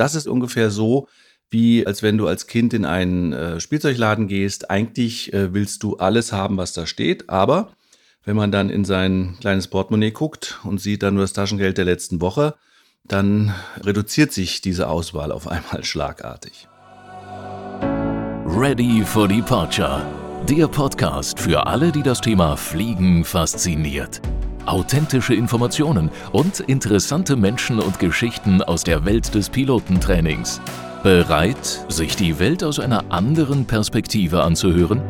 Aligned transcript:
Das 0.00 0.14
ist 0.14 0.26
ungefähr 0.26 0.70
so, 0.70 1.08
wie 1.50 1.86
als 1.86 2.02
wenn 2.02 2.16
du 2.16 2.26
als 2.26 2.46
Kind 2.46 2.72
in 2.72 2.86
einen 2.86 3.34
äh, 3.34 3.60
Spielzeugladen 3.60 4.28
gehst. 4.28 4.70
Eigentlich 4.70 5.30
äh, 5.34 5.52
willst 5.52 5.82
du 5.82 5.98
alles 5.98 6.32
haben, 6.32 6.56
was 6.56 6.72
da 6.72 6.86
steht, 6.86 7.28
aber 7.28 7.74
wenn 8.24 8.34
man 8.34 8.50
dann 8.50 8.70
in 8.70 8.86
sein 8.86 9.36
kleines 9.42 9.68
Portemonnaie 9.68 10.10
guckt 10.10 10.58
und 10.64 10.80
sieht 10.80 11.02
dann 11.02 11.12
nur 11.12 11.24
das 11.24 11.34
Taschengeld 11.34 11.76
der 11.76 11.84
letzten 11.84 12.22
Woche, 12.22 12.54
dann 13.04 13.54
reduziert 13.82 14.32
sich 14.32 14.62
diese 14.62 14.88
Auswahl 14.88 15.32
auf 15.32 15.46
einmal 15.48 15.84
schlagartig. 15.84 16.66
Ready 18.46 19.02
for 19.04 19.28
Departure. 19.28 20.06
Der 20.48 20.66
Podcast 20.66 21.38
für 21.38 21.66
alle, 21.66 21.92
die 21.92 22.02
das 22.02 22.22
Thema 22.22 22.56
Fliegen 22.56 23.22
fasziniert. 23.22 24.22
Authentische 24.66 25.34
Informationen 25.34 26.10
und 26.32 26.60
interessante 26.60 27.34
Menschen 27.34 27.80
und 27.80 27.98
Geschichten 27.98 28.62
aus 28.62 28.84
der 28.84 29.04
Welt 29.04 29.34
des 29.34 29.48
Pilotentrainings. 29.48 30.60
Bereit, 31.02 31.86
sich 31.88 32.14
die 32.14 32.38
Welt 32.38 32.62
aus 32.62 32.78
einer 32.78 33.10
anderen 33.10 33.64
Perspektive 33.64 34.42
anzuhören? 34.42 35.00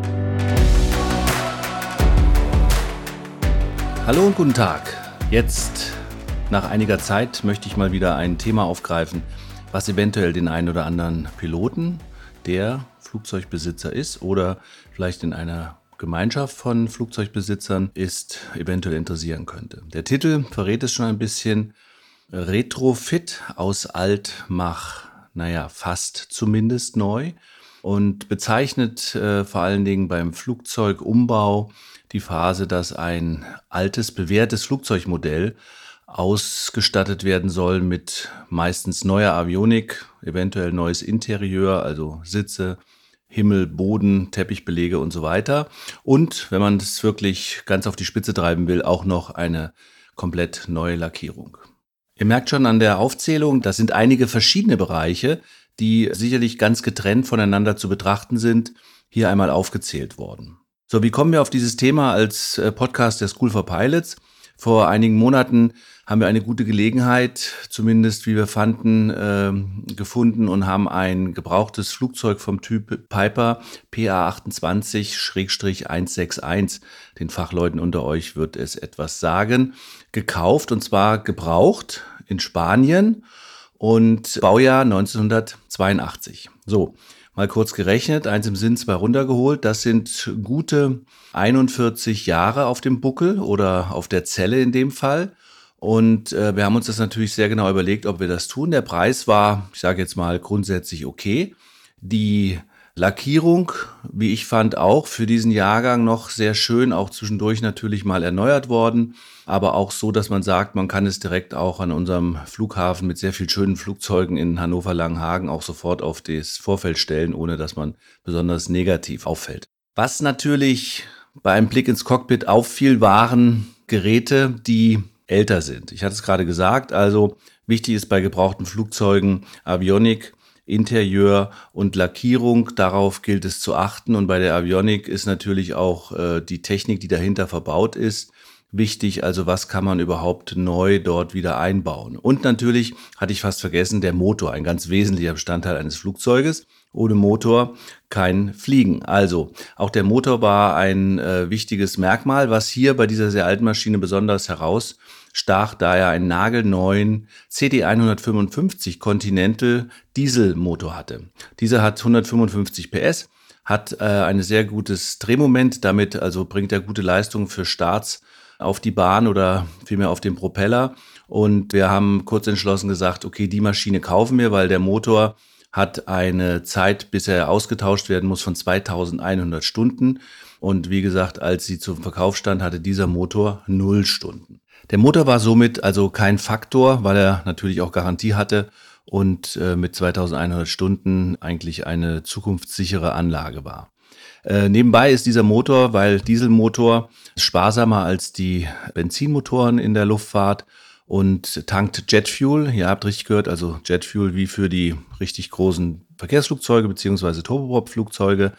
Hallo 4.06 4.26
und 4.26 4.36
guten 4.36 4.54
Tag. 4.54 4.96
Jetzt, 5.30 5.92
nach 6.50 6.70
einiger 6.70 6.98
Zeit, 6.98 7.42
möchte 7.42 7.66
ich 7.66 7.76
mal 7.76 7.90
wieder 7.90 8.16
ein 8.16 8.38
Thema 8.38 8.64
aufgreifen, 8.64 9.22
was 9.72 9.88
eventuell 9.88 10.32
den 10.32 10.46
einen 10.46 10.68
oder 10.68 10.86
anderen 10.86 11.28
Piloten, 11.38 11.98
der 12.46 12.84
Flugzeugbesitzer 13.00 13.92
ist 13.92 14.22
oder 14.22 14.58
vielleicht 14.92 15.24
in 15.24 15.32
einer 15.32 15.79
Gemeinschaft 16.00 16.56
von 16.56 16.88
Flugzeugbesitzern 16.88 17.90
ist, 17.92 18.40
eventuell 18.56 18.96
interessieren 18.96 19.44
könnte. 19.44 19.82
Der 19.92 20.02
Titel 20.02 20.44
verrät 20.50 20.82
es 20.82 20.92
schon 20.94 21.04
ein 21.04 21.18
bisschen. 21.18 21.74
Retrofit 22.32 23.42
aus 23.56 23.84
alt 23.84 24.44
mach, 24.48 25.08
naja, 25.34 25.68
fast 25.68 26.16
zumindest 26.16 26.96
neu 26.96 27.32
und 27.82 28.30
bezeichnet 28.30 29.14
äh, 29.14 29.44
vor 29.44 29.60
allen 29.60 29.84
Dingen 29.84 30.08
beim 30.08 30.32
Flugzeugumbau 30.32 31.70
die 32.12 32.20
Phase, 32.20 32.66
dass 32.66 32.94
ein 32.94 33.44
altes, 33.68 34.10
bewährtes 34.10 34.64
Flugzeugmodell 34.64 35.54
ausgestattet 36.06 37.24
werden 37.24 37.50
soll 37.50 37.80
mit 37.80 38.30
meistens 38.48 39.04
neuer 39.04 39.34
Avionik, 39.34 40.06
eventuell 40.22 40.72
neues 40.72 41.02
Interieur, 41.02 41.82
also 41.82 42.22
Sitze, 42.24 42.78
Himmel, 43.30 43.66
Boden, 43.66 44.30
Teppichbelege 44.32 44.98
und 44.98 45.12
so 45.12 45.22
weiter. 45.22 45.68
Und 46.02 46.50
wenn 46.50 46.60
man 46.60 46.78
das 46.78 47.02
wirklich 47.02 47.62
ganz 47.64 47.86
auf 47.86 47.96
die 47.96 48.04
Spitze 48.04 48.34
treiben 48.34 48.66
will, 48.66 48.82
auch 48.82 49.04
noch 49.04 49.30
eine 49.30 49.72
komplett 50.16 50.64
neue 50.66 50.96
Lackierung. 50.96 51.56
Ihr 52.16 52.26
merkt 52.26 52.50
schon 52.50 52.66
an 52.66 52.80
der 52.80 52.98
Aufzählung, 52.98 53.62
das 53.62 53.78
sind 53.78 53.92
einige 53.92 54.28
verschiedene 54.28 54.76
Bereiche, 54.76 55.40
die 55.78 56.10
sicherlich 56.12 56.58
ganz 56.58 56.82
getrennt 56.82 57.26
voneinander 57.26 57.76
zu 57.76 57.88
betrachten 57.88 58.36
sind, 58.36 58.74
hier 59.08 59.30
einmal 59.30 59.48
aufgezählt 59.48 60.18
worden. 60.18 60.58
So, 60.86 61.02
wie 61.02 61.10
kommen 61.10 61.32
wir 61.32 61.40
auf 61.40 61.50
dieses 61.50 61.76
Thema 61.76 62.12
als 62.12 62.58
äh, 62.58 62.72
Podcast 62.72 63.20
der 63.20 63.28
School 63.28 63.50
for 63.50 63.64
Pilots? 63.64 64.16
Vor 64.56 64.88
einigen 64.88 65.14
Monaten 65.14 65.72
haben 66.10 66.20
wir 66.20 66.26
eine 66.26 66.42
gute 66.42 66.64
Gelegenheit, 66.64 67.52
zumindest 67.68 68.26
wie 68.26 68.34
wir 68.34 68.48
fanden, 68.48 69.10
äh, 69.10 69.52
gefunden 69.94 70.48
und 70.48 70.66
haben 70.66 70.88
ein 70.88 71.34
gebrauchtes 71.34 71.92
Flugzeug 71.92 72.40
vom 72.40 72.62
Typ 72.62 73.08
Piper 73.08 73.60
PA28-161. 73.92 76.80
Den 77.20 77.30
Fachleuten 77.30 77.78
unter 77.78 78.02
euch 78.02 78.34
wird 78.34 78.56
es 78.56 78.74
etwas 78.74 79.20
sagen. 79.20 79.74
Gekauft 80.10 80.72
und 80.72 80.82
zwar 80.82 81.22
gebraucht 81.22 82.02
in 82.26 82.40
Spanien 82.40 83.22
und 83.78 84.40
Baujahr 84.40 84.82
1982. 84.82 86.50
So, 86.66 86.96
mal 87.36 87.46
kurz 87.46 87.72
gerechnet, 87.72 88.26
eins 88.26 88.48
im 88.48 88.56
Sinn, 88.56 88.76
zwei 88.76 88.94
runtergeholt. 88.94 89.64
Das 89.64 89.82
sind 89.82 90.32
gute 90.42 91.02
41 91.34 92.26
Jahre 92.26 92.66
auf 92.66 92.80
dem 92.80 93.00
Buckel 93.00 93.38
oder 93.38 93.92
auf 93.92 94.08
der 94.08 94.24
Zelle 94.24 94.60
in 94.60 94.72
dem 94.72 94.90
Fall. 94.90 95.36
Und 95.80 96.32
äh, 96.32 96.54
wir 96.54 96.64
haben 96.64 96.76
uns 96.76 96.86
das 96.86 96.98
natürlich 96.98 97.32
sehr 97.32 97.48
genau 97.48 97.68
überlegt, 97.68 98.04
ob 98.04 98.20
wir 98.20 98.28
das 98.28 98.48
tun. 98.48 98.70
Der 98.70 98.82
Preis 98.82 99.26
war, 99.26 99.70
ich 99.72 99.80
sage 99.80 100.00
jetzt 100.00 100.14
mal, 100.14 100.38
grundsätzlich 100.38 101.06
okay. 101.06 101.54
Die 102.02 102.60
Lackierung, 102.94 103.72
wie 104.12 104.32
ich 104.32 104.44
fand, 104.44 104.76
auch 104.76 105.06
für 105.06 105.24
diesen 105.24 105.50
Jahrgang 105.50 106.04
noch 106.04 106.28
sehr 106.28 106.52
schön, 106.52 106.92
auch 106.92 107.08
zwischendurch 107.08 107.62
natürlich 107.62 108.04
mal 108.04 108.22
erneuert 108.22 108.68
worden, 108.68 109.14
aber 109.46 109.74
auch 109.74 109.90
so, 109.90 110.12
dass 110.12 110.28
man 110.28 110.42
sagt, 110.42 110.74
man 110.74 110.86
kann 110.86 111.06
es 111.06 111.18
direkt 111.18 111.54
auch 111.54 111.80
an 111.80 111.92
unserem 111.92 112.36
Flughafen 112.44 113.08
mit 113.08 113.16
sehr 113.16 113.32
viel 113.32 113.48
schönen 113.48 113.76
Flugzeugen 113.76 114.36
in 114.36 114.60
Hannover-Langenhagen 114.60 115.48
auch 115.48 115.62
sofort 115.62 116.02
auf 116.02 116.20
das 116.20 116.58
Vorfeld 116.58 116.98
stellen, 116.98 117.32
ohne 117.32 117.56
dass 117.56 117.74
man 117.74 117.94
besonders 118.22 118.68
negativ 118.68 119.26
auffällt. 119.26 119.66
Was 119.94 120.20
natürlich 120.20 121.04
bei 121.42 121.52
einem 121.52 121.68
Blick 121.68 121.88
ins 121.88 122.04
Cockpit 122.04 122.48
auffiel, 122.48 123.00
waren 123.00 123.74
Geräte, 123.86 124.54
die 124.66 125.02
älter 125.30 125.62
sind. 125.62 125.92
Ich 125.92 126.02
hatte 126.02 126.14
es 126.14 126.22
gerade 126.22 126.44
gesagt, 126.44 126.92
also 126.92 127.36
wichtig 127.66 127.94
ist 127.94 128.06
bei 128.06 128.20
gebrauchten 128.20 128.66
Flugzeugen 128.66 129.46
Avionik, 129.64 130.34
Interieur 130.66 131.50
und 131.72 131.96
Lackierung. 131.96 132.70
Darauf 132.76 133.22
gilt 133.22 133.44
es 133.44 133.60
zu 133.60 133.74
achten. 133.74 134.14
Und 134.14 134.26
bei 134.26 134.38
der 134.38 134.54
Avionik 134.54 135.08
ist 135.08 135.26
natürlich 135.26 135.74
auch 135.74 136.12
äh, 136.12 136.40
die 136.40 136.62
Technik, 136.62 137.00
die 137.00 137.08
dahinter 137.08 137.46
verbaut 137.48 137.96
ist, 137.96 138.32
wichtig. 138.72 139.24
Also 139.24 139.46
was 139.46 139.68
kann 139.68 139.84
man 139.84 140.00
überhaupt 140.00 140.56
neu 140.56 141.00
dort 141.00 141.34
wieder 141.34 141.58
einbauen? 141.58 142.16
Und 142.16 142.44
natürlich 142.44 142.94
hatte 143.16 143.32
ich 143.32 143.40
fast 143.40 143.60
vergessen, 143.60 144.00
der 144.00 144.12
Motor, 144.12 144.52
ein 144.52 144.64
ganz 144.64 144.88
wesentlicher 144.88 145.32
Bestandteil 145.32 145.76
eines 145.76 145.96
Flugzeuges. 145.96 146.66
Ohne 146.92 147.14
Motor 147.14 147.76
kein 148.08 148.52
Fliegen. 148.52 149.04
Also 149.04 149.52
auch 149.76 149.90
der 149.90 150.02
Motor 150.02 150.42
war 150.42 150.76
ein 150.76 151.20
äh, 151.20 151.48
wichtiges 151.48 151.98
Merkmal, 151.98 152.50
was 152.50 152.68
hier 152.68 152.96
bei 152.96 153.06
dieser 153.06 153.30
sehr 153.30 153.46
alten 153.46 153.64
Maschine 153.64 153.98
besonders 153.98 154.48
herausstach, 154.48 154.98
da 155.78 155.96
er 155.96 156.08
einen 156.08 156.28
nagelneuen 156.28 157.28
CD155 157.50 158.98
Continental 158.98 159.88
Dieselmotor 160.16 160.96
hatte. 160.96 161.28
Dieser 161.60 161.82
hat 161.82 161.98
155 161.98 162.90
PS, 162.90 163.28
hat 163.64 163.96
äh, 164.00 164.04
ein 164.04 164.42
sehr 164.42 164.64
gutes 164.64 165.18
Drehmoment, 165.18 165.84
damit 165.84 166.16
also 166.16 166.44
bringt 166.44 166.72
er 166.72 166.80
gute 166.80 167.02
Leistung 167.02 167.48
für 167.48 167.64
Starts 167.64 168.22
auf 168.58 168.80
die 168.80 168.90
Bahn 168.90 169.26
oder 169.26 169.66
vielmehr 169.84 170.10
auf 170.10 170.20
den 170.20 170.34
Propeller. 170.34 170.94
Und 171.26 171.72
wir 171.72 171.90
haben 171.90 172.24
kurz 172.24 172.46
entschlossen 172.46 172.88
gesagt, 172.88 173.24
okay, 173.24 173.46
die 173.48 173.60
Maschine 173.60 174.00
kaufen 174.00 174.38
wir, 174.38 174.52
weil 174.52 174.68
der 174.68 174.80
Motor 174.80 175.36
hat 175.72 176.08
eine 176.08 176.62
Zeit, 176.64 177.10
bis 177.10 177.28
er 177.28 177.48
ausgetauscht 177.48 178.08
werden 178.08 178.28
muss, 178.28 178.42
von 178.42 178.56
2100 178.56 179.62
Stunden. 179.62 180.18
Und 180.58 180.90
wie 180.90 181.00
gesagt, 181.00 181.40
als 181.40 181.64
sie 181.64 181.78
zum 181.78 182.02
Verkauf 182.02 182.36
stand, 182.36 182.62
hatte 182.62 182.80
dieser 182.80 183.06
Motor 183.06 183.62
null 183.66 184.04
Stunden. 184.04 184.60
Der 184.90 184.98
Motor 184.98 185.26
war 185.26 185.38
somit 185.38 185.84
also 185.84 186.10
kein 186.10 186.38
Faktor, 186.38 187.04
weil 187.04 187.16
er 187.16 187.42
natürlich 187.46 187.80
auch 187.80 187.92
Garantie 187.92 188.34
hatte 188.34 188.70
und 189.04 189.56
äh, 189.56 189.76
mit 189.76 189.94
2100 189.94 190.66
Stunden 190.66 191.36
eigentlich 191.40 191.86
eine 191.86 192.24
zukunftssichere 192.24 193.12
Anlage 193.12 193.64
war. 193.64 193.92
Äh, 194.44 194.68
nebenbei 194.68 195.12
ist 195.12 195.26
dieser 195.26 195.42
Motor, 195.42 195.92
weil 195.92 196.20
Dieselmotor 196.20 197.10
sparsamer 197.36 198.04
als 198.04 198.32
die 198.32 198.66
Benzinmotoren 198.94 199.78
in 199.78 199.94
der 199.94 200.06
Luftfahrt 200.06 200.64
und 201.06 201.66
tankt 201.66 202.10
Jetfuel. 202.10 202.72
Ihr 202.74 202.88
habt 202.88 203.04
richtig 203.04 203.26
gehört, 203.26 203.48
also 203.48 203.78
Jetfuel 203.84 204.34
wie 204.34 204.46
für 204.46 204.68
die 204.68 204.96
richtig 205.20 205.50
großen 205.50 206.06
Verkehrsflugzeuge 206.16 206.88
beziehungsweise 206.88 207.42
Turboprop-Flugzeuge. 207.42 208.52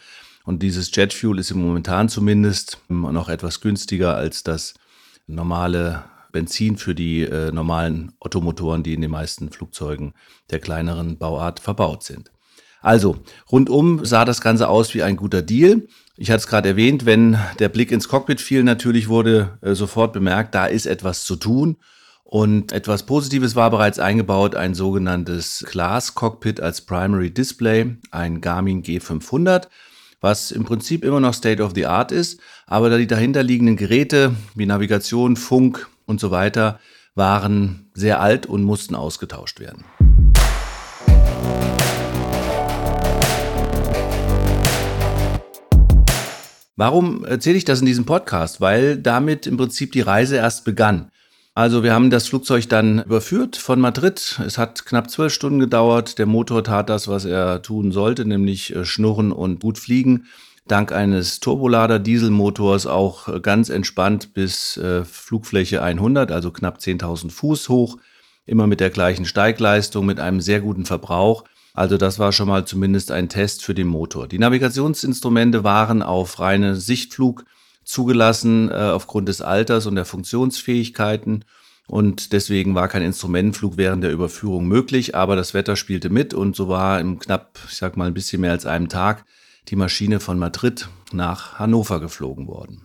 Und 0.44 0.62
dieses 0.62 0.94
Jetfuel 0.94 1.38
ist 1.38 1.50
im 1.50 1.62
Momentan 1.62 2.08
zumindest 2.08 2.78
noch 2.88 3.28
etwas 3.28 3.60
günstiger 3.60 4.16
als 4.16 4.42
das 4.42 4.74
normale 5.26 6.04
Benzin 6.32 6.76
für 6.76 6.94
die 6.94 7.22
äh, 7.22 7.52
normalen 7.52 8.12
Ottomotoren, 8.18 8.82
die 8.82 8.94
in 8.94 9.00
den 9.00 9.10
meisten 9.10 9.50
Flugzeugen 9.50 10.14
der 10.50 10.58
kleineren 10.58 11.18
Bauart 11.18 11.60
verbaut 11.60 12.02
sind. 12.02 12.30
Also, 12.80 13.18
rundum 13.50 14.04
sah 14.04 14.24
das 14.24 14.40
Ganze 14.40 14.68
aus 14.68 14.92
wie 14.94 15.04
ein 15.04 15.16
guter 15.16 15.40
Deal. 15.40 15.86
Ich 16.16 16.30
hatte 16.30 16.38
es 16.38 16.46
gerade 16.48 16.70
erwähnt, 16.70 17.06
wenn 17.06 17.38
der 17.58 17.68
Blick 17.68 17.92
ins 17.92 18.08
Cockpit 18.08 18.40
fiel, 18.40 18.64
natürlich 18.64 19.08
wurde 19.08 19.58
äh, 19.62 19.74
sofort 19.74 20.12
bemerkt, 20.12 20.54
da 20.54 20.66
ist 20.66 20.86
etwas 20.86 21.24
zu 21.24 21.36
tun. 21.36 21.76
Und 22.24 22.72
etwas 22.72 23.04
Positives 23.04 23.56
war 23.56 23.70
bereits 23.70 23.98
eingebaut, 23.98 24.54
ein 24.54 24.74
sogenanntes 24.74 25.66
Glass 25.70 26.14
Cockpit 26.14 26.60
als 26.60 26.80
Primary 26.80 27.30
Display, 27.30 27.96
ein 28.10 28.40
Garmin 28.40 28.82
G500, 28.82 29.68
was 30.22 30.50
im 30.50 30.64
Prinzip 30.64 31.04
immer 31.04 31.20
noch 31.20 31.34
State 31.34 31.62
of 31.62 31.72
the 31.74 31.84
Art 31.84 32.10
ist, 32.10 32.40
aber 32.66 32.88
da 32.88 32.96
die 32.96 33.06
dahinterliegenden 33.06 33.76
Geräte 33.76 34.34
wie 34.54 34.64
Navigation, 34.64 35.36
Funk 35.36 35.88
und 36.06 36.20
so 36.20 36.30
weiter 36.30 36.80
waren 37.14 37.90
sehr 37.94 38.20
alt 38.20 38.46
und 38.46 38.62
mussten 38.62 38.94
ausgetauscht 38.94 39.60
werden. 39.60 39.84
Warum 46.76 47.24
erzähle 47.24 47.58
ich 47.58 47.64
das 47.64 47.80
in 47.80 47.86
diesem 47.86 48.06
Podcast? 48.06 48.60
Weil 48.60 48.96
damit 48.96 49.46
im 49.46 49.56
Prinzip 49.56 49.92
die 49.92 50.00
Reise 50.00 50.36
erst 50.36 50.64
begann. 50.64 51.10
Also 51.54 51.82
wir 51.82 51.92
haben 51.92 52.08
das 52.08 52.28
Flugzeug 52.28 52.66
dann 52.70 53.02
überführt 53.02 53.56
von 53.56 53.78
Madrid. 53.78 54.40
Es 54.44 54.56
hat 54.56 54.86
knapp 54.86 55.10
zwölf 55.10 55.34
Stunden 55.34 55.60
gedauert. 55.60 56.18
Der 56.18 56.24
Motor 56.24 56.64
tat 56.64 56.88
das, 56.88 57.08
was 57.08 57.26
er 57.26 57.60
tun 57.60 57.92
sollte, 57.92 58.24
nämlich 58.24 58.74
äh, 58.74 58.86
schnurren 58.86 59.32
und 59.32 59.60
gut 59.60 59.78
fliegen. 59.78 60.24
Dank 60.68 60.92
eines 60.92 61.40
Turbolader-Dieselmotors 61.40 62.86
auch 62.86 63.28
äh, 63.28 63.40
ganz 63.40 63.68
entspannt 63.68 64.32
bis 64.32 64.76
äh, 64.76 65.04
Flugfläche 65.04 65.82
100, 65.82 66.30
also 66.30 66.50
knapp 66.50 66.78
10.000 66.78 67.30
Fuß 67.30 67.68
hoch. 67.68 67.98
Immer 68.46 68.66
mit 68.66 68.80
der 68.80 68.90
gleichen 68.90 69.24
Steigleistung, 69.24 70.06
mit 70.06 70.20
einem 70.20 70.40
sehr 70.40 70.60
guten 70.60 70.84
Verbrauch. 70.84 71.44
Also 71.74 71.96
das 71.96 72.18
war 72.18 72.32
schon 72.32 72.48
mal 72.48 72.64
zumindest 72.64 73.10
ein 73.10 73.28
Test 73.28 73.64
für 73.64 73.74
den 73.74 73.86
Motor. 73.86 74.28
Die 74.28 74.38
Navigationsinstrumente 74.38 75.64
waren 75.64 76.02
auf 76.02 76.38
reine 76.38 76.76
Sichtflug 76.76 77.44
zugelassen 77.84 78.70
äh, 78.70 78.74
aufgrund 78.74 79.28
des 79.28 79.40
Alters 79.40 79.86
und 79.86 79.96
der 79.96 80.04
Funktionsfähigkeiten. 80.04 81.44
Und 81.88 82.32
deswegen 82.32 82.74
war 82.74 82.88
kein 82.88 83.02
Instrumentenflug 83.02 83.76
während 83.76 84.04
der 84.04 84.12
Überführung 84.12 84.66
möglich, 84.66 85.16
aber 85.16 85.34
das 85.34 85.54
Wetter 85.54 85.74
spielte 85.74 86.10
mit 86.10 86.32
und 86.32 86.54
so 86.54 86.68
war 86.68 87.00
im 87.00 87.18
knapp, 87.18 87.58
ich 87.68 87.76
sag 87.76 87.96
mal, 87.96 88.06
ein 88.06 88.14
bisschen 88.14 88.40
mehr 88.40 88.52
als 88.52 88.66
einem 88.66 88.88
Tag 88.88 89.24
die 89.68 89.76
Maschine 89.76 90.20
von 90.20 90.38
Madrid 90.38 90.88
nach 91.12 91.58
Hannover 91.58 92.00
geflogen 92.00 92.46
worden. 92.46 92.84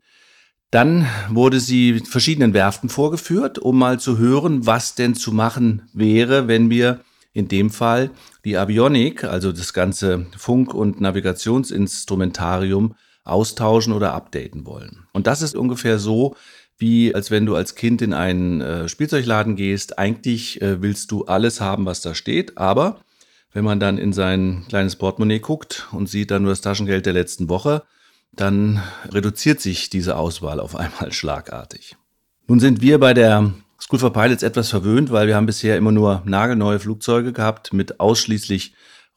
Dann 0.71 1.07
wurde 1.29 1.59
sie 1.59 1.99
verschiedenen 1.99 2.53
Werften 2.53 2.89
vorgeführt, 2.89 3.57
um 3.57 3.77
mal 3.77 3.99
zu 3.99 4.17
hören, 4.17 4.65
was 4.65 4.95
denn 4.95 5.15
zu 5.15 5.31
machen 5.31 5.89
wäre, 5.93 6.47
wenn 6.47 6.69
wir 6.69 7.01
in 7.31 7.47
dem 7.47 7.69
Fall 7.69 8.11
die 8.43 8.57
Avionik, 8.57 9.23
also 9.23 9.51
das 9.51 9.71
ganze 9.71 10.27
Funk- 10.35 10.73
und 10.73 10.99
Navigationsinstrumentarium, 10.99 12.95
austauschen 13.23 13.93
oder 13.93 14.13
updaten 14.13 14.65
wollen. 14.65 15.05
Und 15.13 15.27
das 15.27 15.41
ist 15.41 15.55
ungefähr 15.55 15.99
so, 15.99 16.35
wie 16.77 17.13
als 17.13 17.31
wenn 17.31 17.45
du 17.45 17.55
als 17.55 17.75
Kind 17.75 18.01
in 18.01 18.13
einen 18.13 18.61
äh, 18.61 18.89
Spielzeugladen 18.89 19.55
gehst. 19.55 19.99
Eigentlich 19.99 20.61
äh, 20.61 20.81
willst 20.81 21.11
du 21.11 21.25
alles 21.25 21.59
haben, 21.59 21.85
was 21.85 22.01
da 22.01 22.13
steht, 22.13 22.57
aber 22.57 23.01
wenn 23.53 23.63
man 23.65 23.79
dann 23.79 23.97
in 23.97 24.13
sein 24.13 24.65
kleines 24.69 24.95
Portemonnaie 24.95 25.39
guckt 25.39 25.87
und 25.91 26.07
sieht 26.07 26.31
dann 26.31 26.43
nur 26.43 26.51
das 26.51 26.61
Taschengeld 26.61 27.05
der 27.05 27.13
letzten 27.13 27.49
Woche, 27.49 27.83
dann 28.31 28.81
reduziert 29.09 29.61
sich 29.61 29.89
diese 29.89 30.15
Auswahl 30.17 30.59
auf 30.59 30.75
einmal 30.75 31.11
schlagartig. 31.11 31.95
Nun 32.47 32.59
sind 32.59 32.81
wir 32.81 32.99
bei 32.99 33.13
der 33.13 33.53
School 33.79 33.99
for 33.99 34.13
Pilots 34.13 34.43
etwas 34.43 34.69
verwöhnt, 34.69 35.11
weil 35.11 35.27
wir 35.27 35.35
haben 35.35 35.45
bisher 35.45 35.77
immer 35.77 35.91
nur 35.91 36.21
nagelneue 36.25 36.79
Flugzeuge 36.79 37.33
gehabt 37.33 37.73
mit 37.73 37.99
ausschließlich 37.99 38.73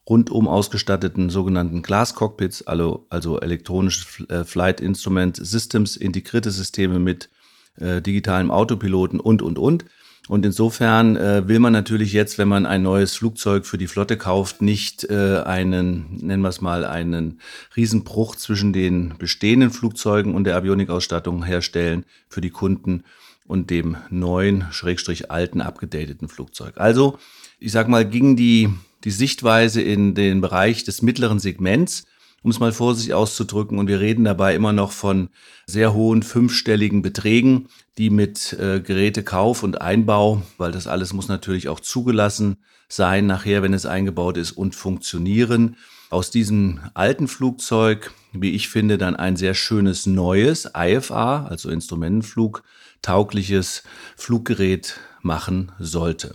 rundum 0.09 0.49
ausgestatteten 0.49 1.31
sogenannten 1.31 1.83
Glass 1.83 2.15
Cockpits, 2.15 2.67
also, 2.67 3.07
also 3.11 3.39
elektronische 3.41 4.29
äh, 4.29 4.45
Flight 4.45 4.81
Instrument 4.81 5.37
Systems, 5.37 5.97
integrierte 5.97 6.51
Systeme 6.51 6.99
mit 6.99 7.31
äh, 7.77 8.03
digitalem 8.03 8.51
Autopiloten 8.51 9.21
und, 9.21 9.43
und, 9.43 9.59
und. 9.59 9.85
Und 10.31 10.47
insofern 10.47 11.17
äh, 11.17 11.49
will 11.49 11.59
man 11.59 11.73
natürlich 11.73 12.13
jetzt, 12.13 12.39
wenn 12.39 12.47
man 12.47 12.65
ein 12.65 12.85
neues 12.85 13.17
Flugzeug 13.17 13.67
für 13.67 13.79
die 13.79 13.89
Flotte 13.89 14.17
kauft, 14.17 14.63
nicht 14.63 15.03
äh, 15.11 15.43
einen, 15.45 16.19
nennen 16.21 16.41
wir 16.41 16.51
es 16.51 16.61
mal, 16.61 16.85
einen 16.85 17.41
Riesenbruch 17.75 18.37
zwischen 18.37 18.73
den 18.73 19.15
bestehenden 19.19 19.73
Flugzeugen 19.73 20.37
und 20.37 20.45
der 20.45 20.55
Avionikausstattung 20.55 21.43
herstellen 21.43 22.05
für 22.29 22.41
die 22.41 22.51
Kunden 22.51 23.03
und 23.49 23.71
dem 23.71 23.97
neuen, 24.09 24.67
schrägstrich 24.71 25.33
alten, 25.33 25.61
abgedateten 25.61 26.29
Flugzeug. 26.29 26.75
Also, 26.77 27.19
ich 27.59 27.73
sag 27.73 27.89
mal, 27.89 28.09
ging 28.09 28.37
die 28.37 28.71
die 29.03 29.11
Sichtweise 29.11 29.83
in 29.83 30.15
den 30.15 30.41
Bereich 30.41 30.85
des 30.85 31.03
mittleren 31.03 31.41
Segments, 31.41 32.05
um 32.43 32.51
es 32.51 32.61
mal 32.61 32.73
vorsichtig 32.73 33.15
auszudrücken. 33.15 33.79
Und 33.79 33.87
wir 33.87 34.01
reden 34.01 34.25
dabei 34.25 34.55
immer 34.55 34.73
noch 34.73 34.93
von 34.93 35.29
sehr 35.67 35.93
hohen 35.93 36.23
fünfstelligen 36.23 37.03
Beträgen, 37.03 37.69
die 37.99 38.11
mit 38.11 38.55
äh, 38.55 38.81
Gerätekauf 38.81 39.63
und 39.63 39.81
Einbau, 39.81 40.43
weil 40.59 40.73
das 40.73 40.87
alles 40.87 41.13
muss 41.13 41.29
natürlich 41.29 41.69
auch 41.69 41.81
zugelassen 41.81 42.57
sein, 42.89 43.27
nachher, 43.27 43.63
wenn 43.63 43.75
es 43.75 43.87
eingebaut 43.87 44.37
ist 44.37 44.53
und 44.53 44.75
funktionieren. 44.75 45.77
Aus 46.09 46.31
diesem 46.31 46.81
alten 46.95 47.29
Flugzeug, 47.29 48.13
wie 48.33 48.51
ich 48.51 48.69
finde, 48.69 48.99
dann 48.99 49.15
ein 49.15 49.37
sehr 49.37 49.55
schönes 49.55 50.07
neues 50.07 50.69
IFA, 50.77 51.47
also 51.47 51.71
Instrumentenflug, 51.71 52.65
taugliches 53.01 53.85
Fluggerät 54.17 54.99
machen 55.23 55.73
sollte. 55.79 56.35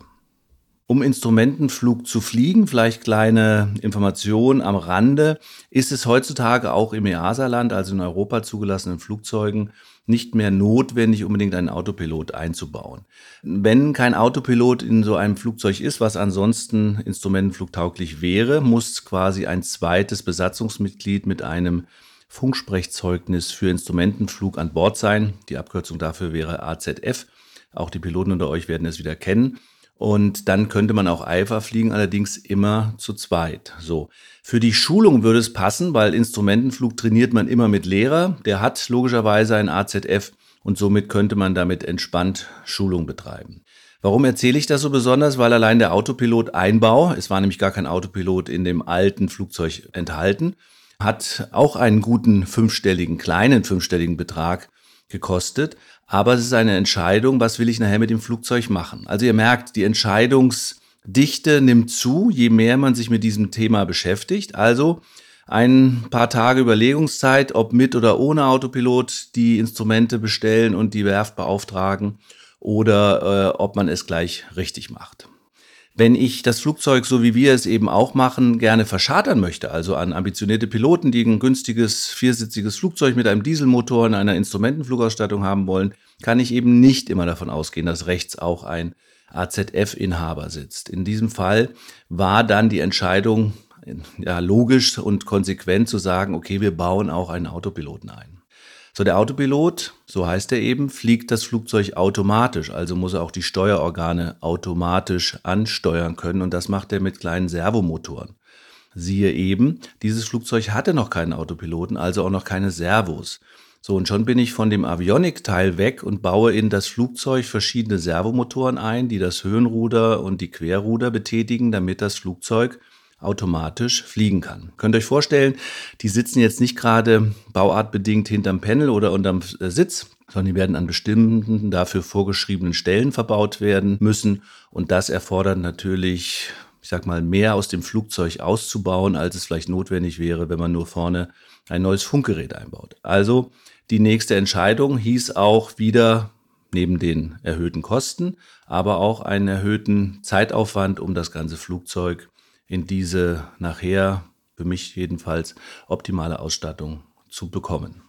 Um 0.87 1.01
Instrumentenflug 1.01 2.05
zu 2.05 2.21
fliegen, 2.21 2.67
vielleicht 2.67 3.03
kleine 3.03 3.73
Information 3.81 4.61
am 4.61 4.75
Rande, 4.75 5.39
ist 5.71 5.91
es 5.91 6.05
heutzutage 6.05 6.73
auch 6.73 6.93
im 6.93 7.07
EASA-Land, 7.07 7.73
also 7.73 7.95
in 7.95 8.01
Europa 8.01 8.43
zugelassenen 8.43 8.99
Flugzeugen, 8.99 9.71
nicht 10.05 10.35
mehr 10.35 10.51
notwendig, 10.51 11.23
unbedingt 11.23 11.55
einen 11.55 11.69
Autopilot 11.69 12.35
einzubauen. 12.35 13.01
Wenn 13.41 13.93
kein 13.93 14.13
Autopilot 14.13 14.83
in 14.83 15.03
so 15.03 15.15
einem 15.15 15.37
Flugzeug 15.37 15.81
ist, 15.81 16.01
was 16.01 16.17
ansonsten 16.17 17.01
instrumentenflugtauglich 17.03 18.21
wäre, 18.21 18.61
muss 18.61 19.05
quasi 19.05 19.47
ein 19.47 19.63
zweites 19.63 20.21
Besatzungsmitglied 20.21 21.25
mit 21.25 21.41
einem 21.41 21.87
Funksprechzeugnis 22.27 23.49
für 23.49 23.71
Instrumentenflug 23.71 24.59
an 24.59 24.73
Bord 24.73 24.97
sein. 24.97 25.33
Die 25.49 25.57
Abkürzung 25.57 25.97
dafür 25.97 26.31
wäre 26.31 26.61
AZF. 26.61 27.25
Auch 27.73 27.89
die 27.89 27.99
Piloten 27.99 28.31
unter 28.31 28.49
euch 28.49 28.67
werden 28.67 28.85
es 28.85 28.99
wieder 28.99 29.15
kennen. 29.15 29.59
Und 29.97 30.50
dann 30.50 30.68
könnte 30.68 30.94
man 30.94 31.07
auch 31.07 31.25
Eifer 31.25 31.62
fliegen, 31.62 31.94
allerdings 31.94 32.36
immer 32.38 32.94
zu 32.97 33.13
zweit. 33.13 33.74
So. 33.80 34.09
Für 34.44 34.59
die 34.59 34.74
Schulung 34.74 35.24
würde 35.24 35.39
es 35.39 35.53
passen, 35.53 35.94
weil 35.94 36.13
Instrumentenflug 36.13 36.97
trainiert 36.97 37.33
man 37.33 37.47
immer 37.47 37.69
mit 37.69 37.86
Lehrer. 37.86 38.38
Der 38.45 38.62
hat 38.62 38.89
logischerweise 38.89 39.56
ein 39.56 39.69
AZF 39.69 40.33
und 40.63 40.77
somit 40.77 41.07
könnte 41.07 41.36
man 41.36 41.56
damit 41.56 41.83
entspannt 41.83 42.47
Schulung 42.65 43.06
betreiben. 43.06 43.63
Warum 44.01 44.25
erzähle 44.25 44.59
ich 44.59 44.68
das 44.68 44.81
so 44.81 44.89
besonders? 44.89 45.38
Weil 45.38 45.53
allein 45.53 45.80
der 45.80 45.94
Autopilot-Einbau, 45.94 47.13
es 47.13 47.30
war 47.30 47.39
nämlich 47.39 47.57
gar 47.57 47.71
kein 47.71 47.88
Autopilot 47.88 48.50
in 48.50 48.63
dem 48.63 48.88
alten 48.88 49.30
Flugzeug 49.30 49.89
enthalten, 49.94 50.56
hat 51.00 51.47
auch 51.51 51.75
einen 51.75 52.01
guten 52.01 52.45
fünfstelligen, 52.45 53.18
kleinen 53.18 53.63
fünfstelligen 53.63 54.18
Betrag 54.18 54.69
gekostet. 55.09 55.77
Aber 56.07 56.34
es 56.34 56.42
ist 56.42 56.54
eine 56.54 56.78
Entscheidung, 56.78 57.40
was 57.40 57.60
will 57.60 57.69
ich 57.69 57.80
nachher 57.80 58.00
mit 58.00 58.10
dem 58.10 58.19
Flugzeug 58.19 58.69
machen. 58.69 59.07
Also 59.07 59.25
ihr 59.25 59.34
merkt, 59.34 59.75
die 59.75 59.84
Entscheidungsdichte 59.84 61.62
nimmt 61.62 61.90
zu, 61.90 62.30
je 62.31 62.50
mehr 62.50 62.78
man 62.78 62.96
sich 62.96 63.10
mit 63.10 63.24
diesem 63.24 63.52
Thema 63.52 63.86
beschäftigt. 63.86 64.56
Also 64.56 65.02
ein 65.48 66.06
paar 66.10 66.30
Tage 66.30 66.62
Überlegungszeit, 66.62 67.54
ob 67.54 67.74
mit 67.74 67.96
oder 67.96 68.19
ohne 68.19 68.46
Autopilot 68.46 69.36
die 69.36 69.60
Instrumente 69.60 70.19
bestellen 70.19 70.75
und 70.75 70.94
die 70.94 71.06
Werft 71.06 71.36
beauftragen 71.36 72.19
oder 72.60 73.54
äh, 73.54 73.57
ob 73.57 73.75
man 73.75 73.88
es 73.88 74.07
gleich 74.07 74.46
richtig 74.56 74.90
macht. 74.90 75.28
Wenn 75.97 76.13
ich 76.13 76.42
das 76.42 76.59
Flugzeug, 76.59 77.06
so 77.06 77.24
wie 77.24 77.36
wir 77.36 77.53
es 77.53 77.65
eben 77.65 77.88
auch 77.88 78.15
machen, 78.15 78.59
gerne 78.59 78.86
verschartern 78.86 79.39
möchte, 79.39 79.71
also 79.71 79.95
an 79.95 80.11
ambitionierte 80.11 80.68
Piloten, 80.68 81.11
die 81.11 81.23
ein 81.23 81.40
günstiges 81.40 82.07
viersitziges 82.07 82.75
Flugzeug 82.75 83.16
mit 83.16 83.28
einem 83.28 83.44
Dieselmotor 83.44 84.07
und 84.07 84.14
einer 84.14 84.35
Instrumentenflugausstattung 84.35 85.45
haben 85.45 85.68
wollen, 85.68 85.94
kann 86.21 86.42
ich 86.42 86.54
eben 86.54 86.81
nicht 86.81 87.09
immer 87.09 87.25
davon 87.25 87.49
ausgehen, 87.49 87.85
dass 87.85 88.07
rechts 88.07 88.37
auch 88.37 88.66
ein 88.66 88.94
AZF-Inhaber 89.30 90.49
sitzt. 90.49 90.90
In 90.90 91.06
diesem 91.06 91.30
Fall 91.30 91.69
war 92.09 92.44
dann 92.44 92.68
die 92.68 92.80
Entscheidung 92.80 93.54
ja, 94.18 94.40
logisch 94.40 94.97
und 94.97 95.25
konsequent 95.25 95.87
zu 95.87 95.97
sagen, 95.97 96.35
okay, 96.35 96.59
wir 96.59 96.75
bauen 96.75 97.09
auch 97.09 97.30
einen 97.30 97.47
Autopiloten 97.47 98.09
ein. 98.09 98.34
So, 98.97 99.04
der 99.04 99.18
Autopilot, 99.18 99.94
so 100.06 100.25
heißt 100.25 100.54
er 100.54 100.61
eben, 100.61 100.90
fliegt 100.90 101.30
das 101.30 101.44
Flugzeug 101.44 101.97
automatisch, 101.97 102.69
also 102.69 102.95
muss 102.95 103.14
er 103.14 103.23
auch 103.23 103.31
die 103.31 103.42
Steuerorgane 103.42 104.37
automatisch 104.40 105.37
ansteuern 105.44 106.16
können 106.16 106.42
und 106.42 106.54
das 106.54 106.69
macht 106.69 106.94
er 106.94 107.02
mit 107.02 107.19
kleinen 107.19 107.49
Servomotoren. 107.49 108.35
Siehe 108.94 109.33
eben, 109.33 109.81
dieses 110.02 110.23
Flugzeug 110.23 110.69
hatte 110.69 110.94
noch 110.94 111.09
keinen 111.09 111.33
Autopiloten, 111.33 111.97
also 111.97 112.23
auch 112.23 112.30
noch 112.30 112.45
keine 112.45 112.71
Servos. 112.71 113.42
So, 113.81 113.97
und 113.97 114.07
schon 114.07 114.23
bin 114.23 114.40
ich 114.40 114.54
von 114.54 114.69
dem 114.69 114.85
Avionik-Teil 114.85 115.78
weg 115.78 116.02
und 116.02 116.21
baue 116.21 116.54
in 116.54 116.69
das 116.69 116.87
Flugzeug 116.87 117.44
verschiedene 117.44 117.99
Servomotoren 117.99 118.78
ein, 118.78 119.09
die 119.09 119.19
das 119.19 119.44
Höhenruder 119.44 120.23
und 120.23 120.40
die 120.40 120.52
Querruder 120.52 121.11
betätigen, 121.11 121.73
damit 121.73 122.02
das 122.02 122.16
Flugzeug 122.16 122.80
automatisch 123.25 124.03
fliegen 124.03 124.41
kann. 124.41 124.71
Könnt 124.77 124.95
ihr 124.95 124.99
euch 124.99 125.05
vorstellen, 125.05 125.55
die 126.01 126.09
sitzen 126.09 126.39
jetzt 126.39 126.61
nicht 126.61 126.75
gerade 126.75 127.33
bauartbedingt 127.51 128.27
hinterm 128.27 128.61
Panel 128.61 128.89
oder 128.89 129.11
unterm 129.11 129.41
äh, 129.59 129.69
Sitz, 129.69 130.07
sondern 130.31 130.53
die 130.53 130.59
werden 130.59 130.75
an 130.75 130.87
bestimmten 130.87 131.71
dafür 131.71 132.03
vorgeschriebenen 132.03 132.73
Stellen 132.73 133.11
verbaut 133.11 133.61
werden 133.61 133.97
müssen. 133.99 134.44
Und 134.71 134.91
das 134.91 135.09
erfordert 135.09 135.59
natürlich, 135.59 136.49
ich 136.81 136.89
sag 136.89 137.05
mal, 137.05 137.21
mehr 137.21 137.55
aus 137.55 137.67
dem 137.67 137.83
Flugzeug 137.83 138.39
auszubauen, 138.39 139.15
als 139.15 139.35
es 139.35 139.45
vielleicht 139.45 139.69
notwendig 139.69 140.19
wäre, 140.19 140.49
wenn 140.49 140.59
man 140.59 140.71
nur 140.71 140.87
vorne 140.87 141.29
ein 141.69 141.81
neues 141.81 142.03
Funkgerät 142.03 142.55
einbaut. 142.55 142.95
Also 143.03 143.51
die 143.91 143.99
nächste 143.99 144.35
Entscheidung 144.35 144.97
hieß 144.97 145.35
auch 145.35 145.77
wieder 145.77 146.31
neben 146.73 146.99
den 146.99 147.37
erhöhten 147.44 147.81
Kosten, 147.81 148.37
aber 148.65 148.97
auch 148.97 149.21
einen 149.21 149.47
erhöhten 149.47 150.19
Zeitaufwand, 150.23 150.99
um 150.99 151.13
das 151.13 151.31
ganze 151.31 151.57
Flugzeug 151.57 152.29
in 152.68 152.88
diese 152.88 153.48
nachher, 153.60 154.24
für 154.56 154.66
mich 154.66 154.95
jedenfalls, 154.95 155.56
optimale 155.88 156.40
Ausstattung 156.40 157.04
zu 157.30 157.50
bekommen. 157.50 158.02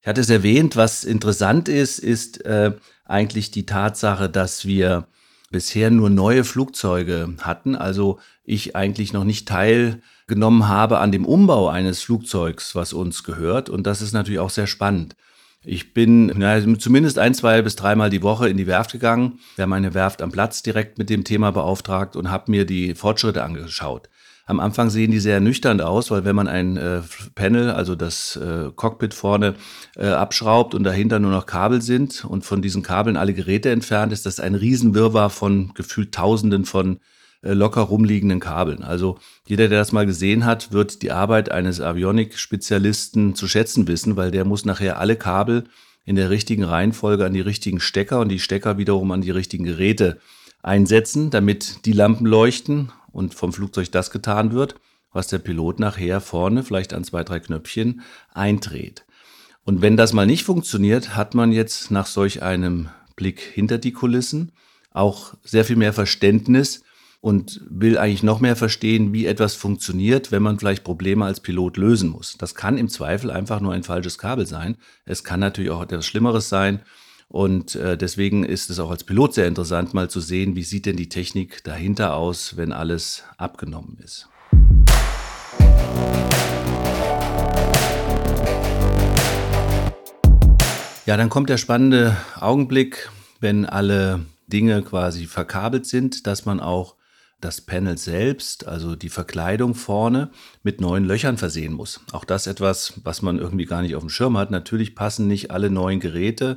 Ich 0.00 0.08
hatte 0.08 0.20
es 0.20 0.30
erwähnt, 0.30 0.76
was 0.76 1.04
interessant 1.04 1.68
ist, 1.68 1.98
ist 1.98 2.44
äh, 2.44 2.72
eigentlich 3.04 3.50
die 3.50 3.66
Tatsache, 3.66 4.28
dass 4.28 4.66
wir 4.66 5.06
bisher 5.50 5.90
nur 5.90 6.10
neue 6.10 6.44
Flugzeuge 6.44 7.34
hatten. 7.40 7.76
Also 7.76 8.18
ich 8.42 8.76
eigentlich 8.76 9.12
noch 9.12 9.24
nicht 9.24 9.48
teilgenommen 9.48 10.68
habe 10.68 10.98
an 10.98 11.12
dem 11.12 11.24
Umbau 11.24 11.68
eines 11.68 12.02
Flugzeugs, 12.02 12.74
was 12.74 12.92
uns 12.92 13.24
gehört. 13.24 13.70
Und 13.70 13.86
das 13.86 14.02
ist 14.02 14.12
natürlich 14.12 14.40
auch 14.40 14.50
sehr 14.50 14.66
spannend. 14.66 15.16
Ich 15.64 15.94
bin 15.94 16.26
na, 16.36 16.60
zumindest 16.78 17.18
ein, 17.18 17.34
zwei 17.34 17.62
bis 17.62 17.76
dreimal 17.76 18.10
die 18.10 18.22
Woche 18.22 18.48
in 18.48 18.56
die 18.56 18.66
Werft 18.66 18.92
gegangen. 18.92 19.40
Wir 19.56 19.62
haben 19.62 19.72
eine 19.72 19.94
Werft 19.94 20.20
am 20.20 20.30
Platz 20.30 20.62
direkt 20.62 20.98
mit 20.98 21.08
dem 21.08 21.24
Thema 21.24 21.52
beauftragt 21.52 22.16
und 22.16 22.30
habe 22.30 22.50
mir 22.50 22.66
die 22.66 22.94
Fortschritte 22.94 23.42
angeschaut. 23.42 24.10
Am 24.46 24.60
Anfang 24.60 24.90
sehen 24.90 25.10
die 25.10 25.20
sehr 25.20 25.40
nüchtern 25.40 25.80
aus, 25.80 26.10
weil 26.10 26.26
wenn 26.26 26.36
man 26.36 26.48
ein 26.48 26.76
äh, 26.76 27.00
Panel, 27.34 27.70
also 27.70 27.94
das 27.94 28.36
äh, 28.36 28.70
Cockpit 28.76 29.14
vorne, 29.14 29.54
äh, 29.96 30.08
abschraubt 30.08 30.74
und 30.74 30.84
dahinter 30.84 31.18
nur 31.18 31.30
noch 31.30 31.46
Kabel 31.46 31.80
sind 31.80 32.26
und 32.26 32.44
von 32.44 32.60
diesen 32.60 32.82
Kabeln 32.82 33.16
alle 33.16 33.32
Geräte 33.32 33.70
entfernt, 33.70 34.12
ist 34.12 34.26
das 34.26 34.40
ein 34.40 34.54
Riesenwirrwarr 34.54 35.30
von 35.30 35.72
gefühlt 35.72 36.12
Tausenden 36.12 36.66
von 36.66 37.00
locker 37.52 37.82
rumliegenden 37.82 38.40
Kabeln. 38.40 38.82
Also 38.82 39.18
jeder, 39.46 39.68
der 39.68 39.78
das 39.78 39.92
mal 39.92 40.06
gesehen 40.06 40.44
hat, 40.46 40.72
wird 40.72 41.02
die 41.02 41.12
Arbeit 41.12 41.50
eines 41.50 41.80
Avionik-Spezialisten 41.80 43.34
zu 43.34 43.46
schätzen 43.48 43.86
wissen, 43.86 44.16
weil 44.16 44.30
der 44.30 44.44
muss 44.44 44.64
nachher 44.64 44.98
alle 44.98 45.16
Kabel 45.16 45.64
in 46.04 46.16
der 46.16 46.30
richtigen 46.30 46.64
Reihenfolge 46.64 47.24
an 47.24 47.32
die 47.32 47.40
richtigen 47.40 47.80
Stecker 47.80 48.20
und 48.20 48.28
die 48.28 48.38
Stecker 48.38 48.78
wiederum 48.78 49.10
an 49.10 49.20
die 49.20 49.30
richtigen 49.30 49.64
Geräte 49.64 50.20
einsetzen, 50.62 51.30
damit 51.30 51.84
die 51.84 51.92
Lampen 51.92 52.26
leuchten 52.26 52.92
und 53.12 53.34
vom 53.34 53.52
Flugzeug 53.52 53.90
das 53.92 54.10
getan 54.10 54.52
wird, 54.52 54.76
was 55.12 55.28
der 55.28 55.38
Pilot 55.38 55.80
nachher 55.80 56.20
vorne 56.20 56.62
vielleicht 56.62 56.92
an 56.92 57.04
zwei, 57.04 57.24
drei 57.24 57.40
Knöpfchen 57.40 58.02
eindreht. 58.32 59.04
Und 59.64 59.80
wenn 59.80 59.96
das 59.96 60.12
mal 60.12 60.26
nicht 60.26 60.44
funktioniert, 60.44 61.16
hat 61.16 61.34
man 61.34 61.52
jetzt 61.52 61.90
nach 61.90 62.06
solch 62.06 62.42
einem 62.42 62.88
Blick 63.16 63.40
hinter 63.40 63.78
die 63.78 63.92
Kulissen 63.92 64.52
auch 64.90 65.34
sehr 65.42 65.64
viel 65.64 65.76
mehr 65.76 65.92
Verständnis 65.92 66.83
und 67.24 67.62
will 67.70 67.96
eigentlich 67.96 68.22
noch 68.22 68.40
mehr 68.40 68.54
verstehen, 68.54 69.14
wie 69.14 69.24
etwas 69.24 69.54
funktioniert, 69.54 70.30
wenn 70.30 70.42
man 70.42 70.58
vielleicht 70.58 70.84
Probleme 70.84 71.24
als 71.24 71.40
Pilot 71.40 71.78
lösen 71.78 72.10
muss. 72.10 72.36
Das 72.36 72.54
kann 72.54 72.76
im 72.76 72.90
Zweifel 72.90 73.30
einfach 73.30 73.60
nur 73.60 73.72
ein 73.72 73.82
falsches 73.82 74.18
Kabel 74.18 74.44
sein. 74.44 74.76
Es 75.06 75.24
kann 75.24 75.40
natürlich 75.40 75.70
auch 75.70 75.80
etwas 75.80 76.04
Schlimmeres 76.04 76.50
sein. 76.50 76.80
Und 77.28 77.76
äh, 77.76 77.96
deswegen 77.96 78.44
ist 78.44 78.68
es 78.68 78.78
auch 78.78 78.90
als 78.90 79.04
Pilot 79.04 79.32
sehr 79.32 79.48
interessant, 79.48 79.94
mal 79.94 80.10
zu 80.10 80.20
sehen, 80.20 80.54
wie 80.54 80.64
sieht 80.64 80.84
denn 80.84 80.98
die 80.98 81.08
Technik 81.08 81.64
dahinter 81.64 82.14
aus, 82.14 82.58
wenn 82.58 82.72
alles 82.72 83.24
abgenommen 83.38 83.96
ist. 84.04 84.28
Ja, 91.06 91.16
dann 91.16 91.30
kommt 91.30 91.48
der 91.48 91.56
spannende 91.56 92.18
Augenblick, 92.38 93.08
wenn 93.40 93.64
alle 93.64 94.26
Dinge 94.46 94.82
quasi 94.82 95.24
verkabelt 95.24 95.86
sind, 95.86 96.26
dass 96.26 96.44
man 96.44 96.60
auch 96.60 96.96
das 97.44 97.60
Panel 97.60 97.98
selbst, 97.98 98.66
also 98.66 98.96
die 98.96 99.10
Verkleidung 99.10 99.74
vorne, 99.74 100.30
mit 100.62 100.80
neuen 100.80 101.04
Löchern 101.04 101.36
versehen 101.36 101.72
muss. 101.72 102.00
Auch 102.12 102.24
das 102.24 102.46
etwas, 102.46 102.94
was 103.04 103.22
man 103.22 103.38
irgendwie 103.38 103.66
gar 103.66 103.82
nicht 103.82 103.94
auf 103.94 104.02
dem 104.02 104.08
Schirm 104.08 104.38
hat. 104.38 104.50
Natürlich 104.50 104.94
passen 104.94 105.28
nicht 105.28 105.50
alle 105.50 105.70
neuen 105.70 106.00
Geräte. 106.00 106.56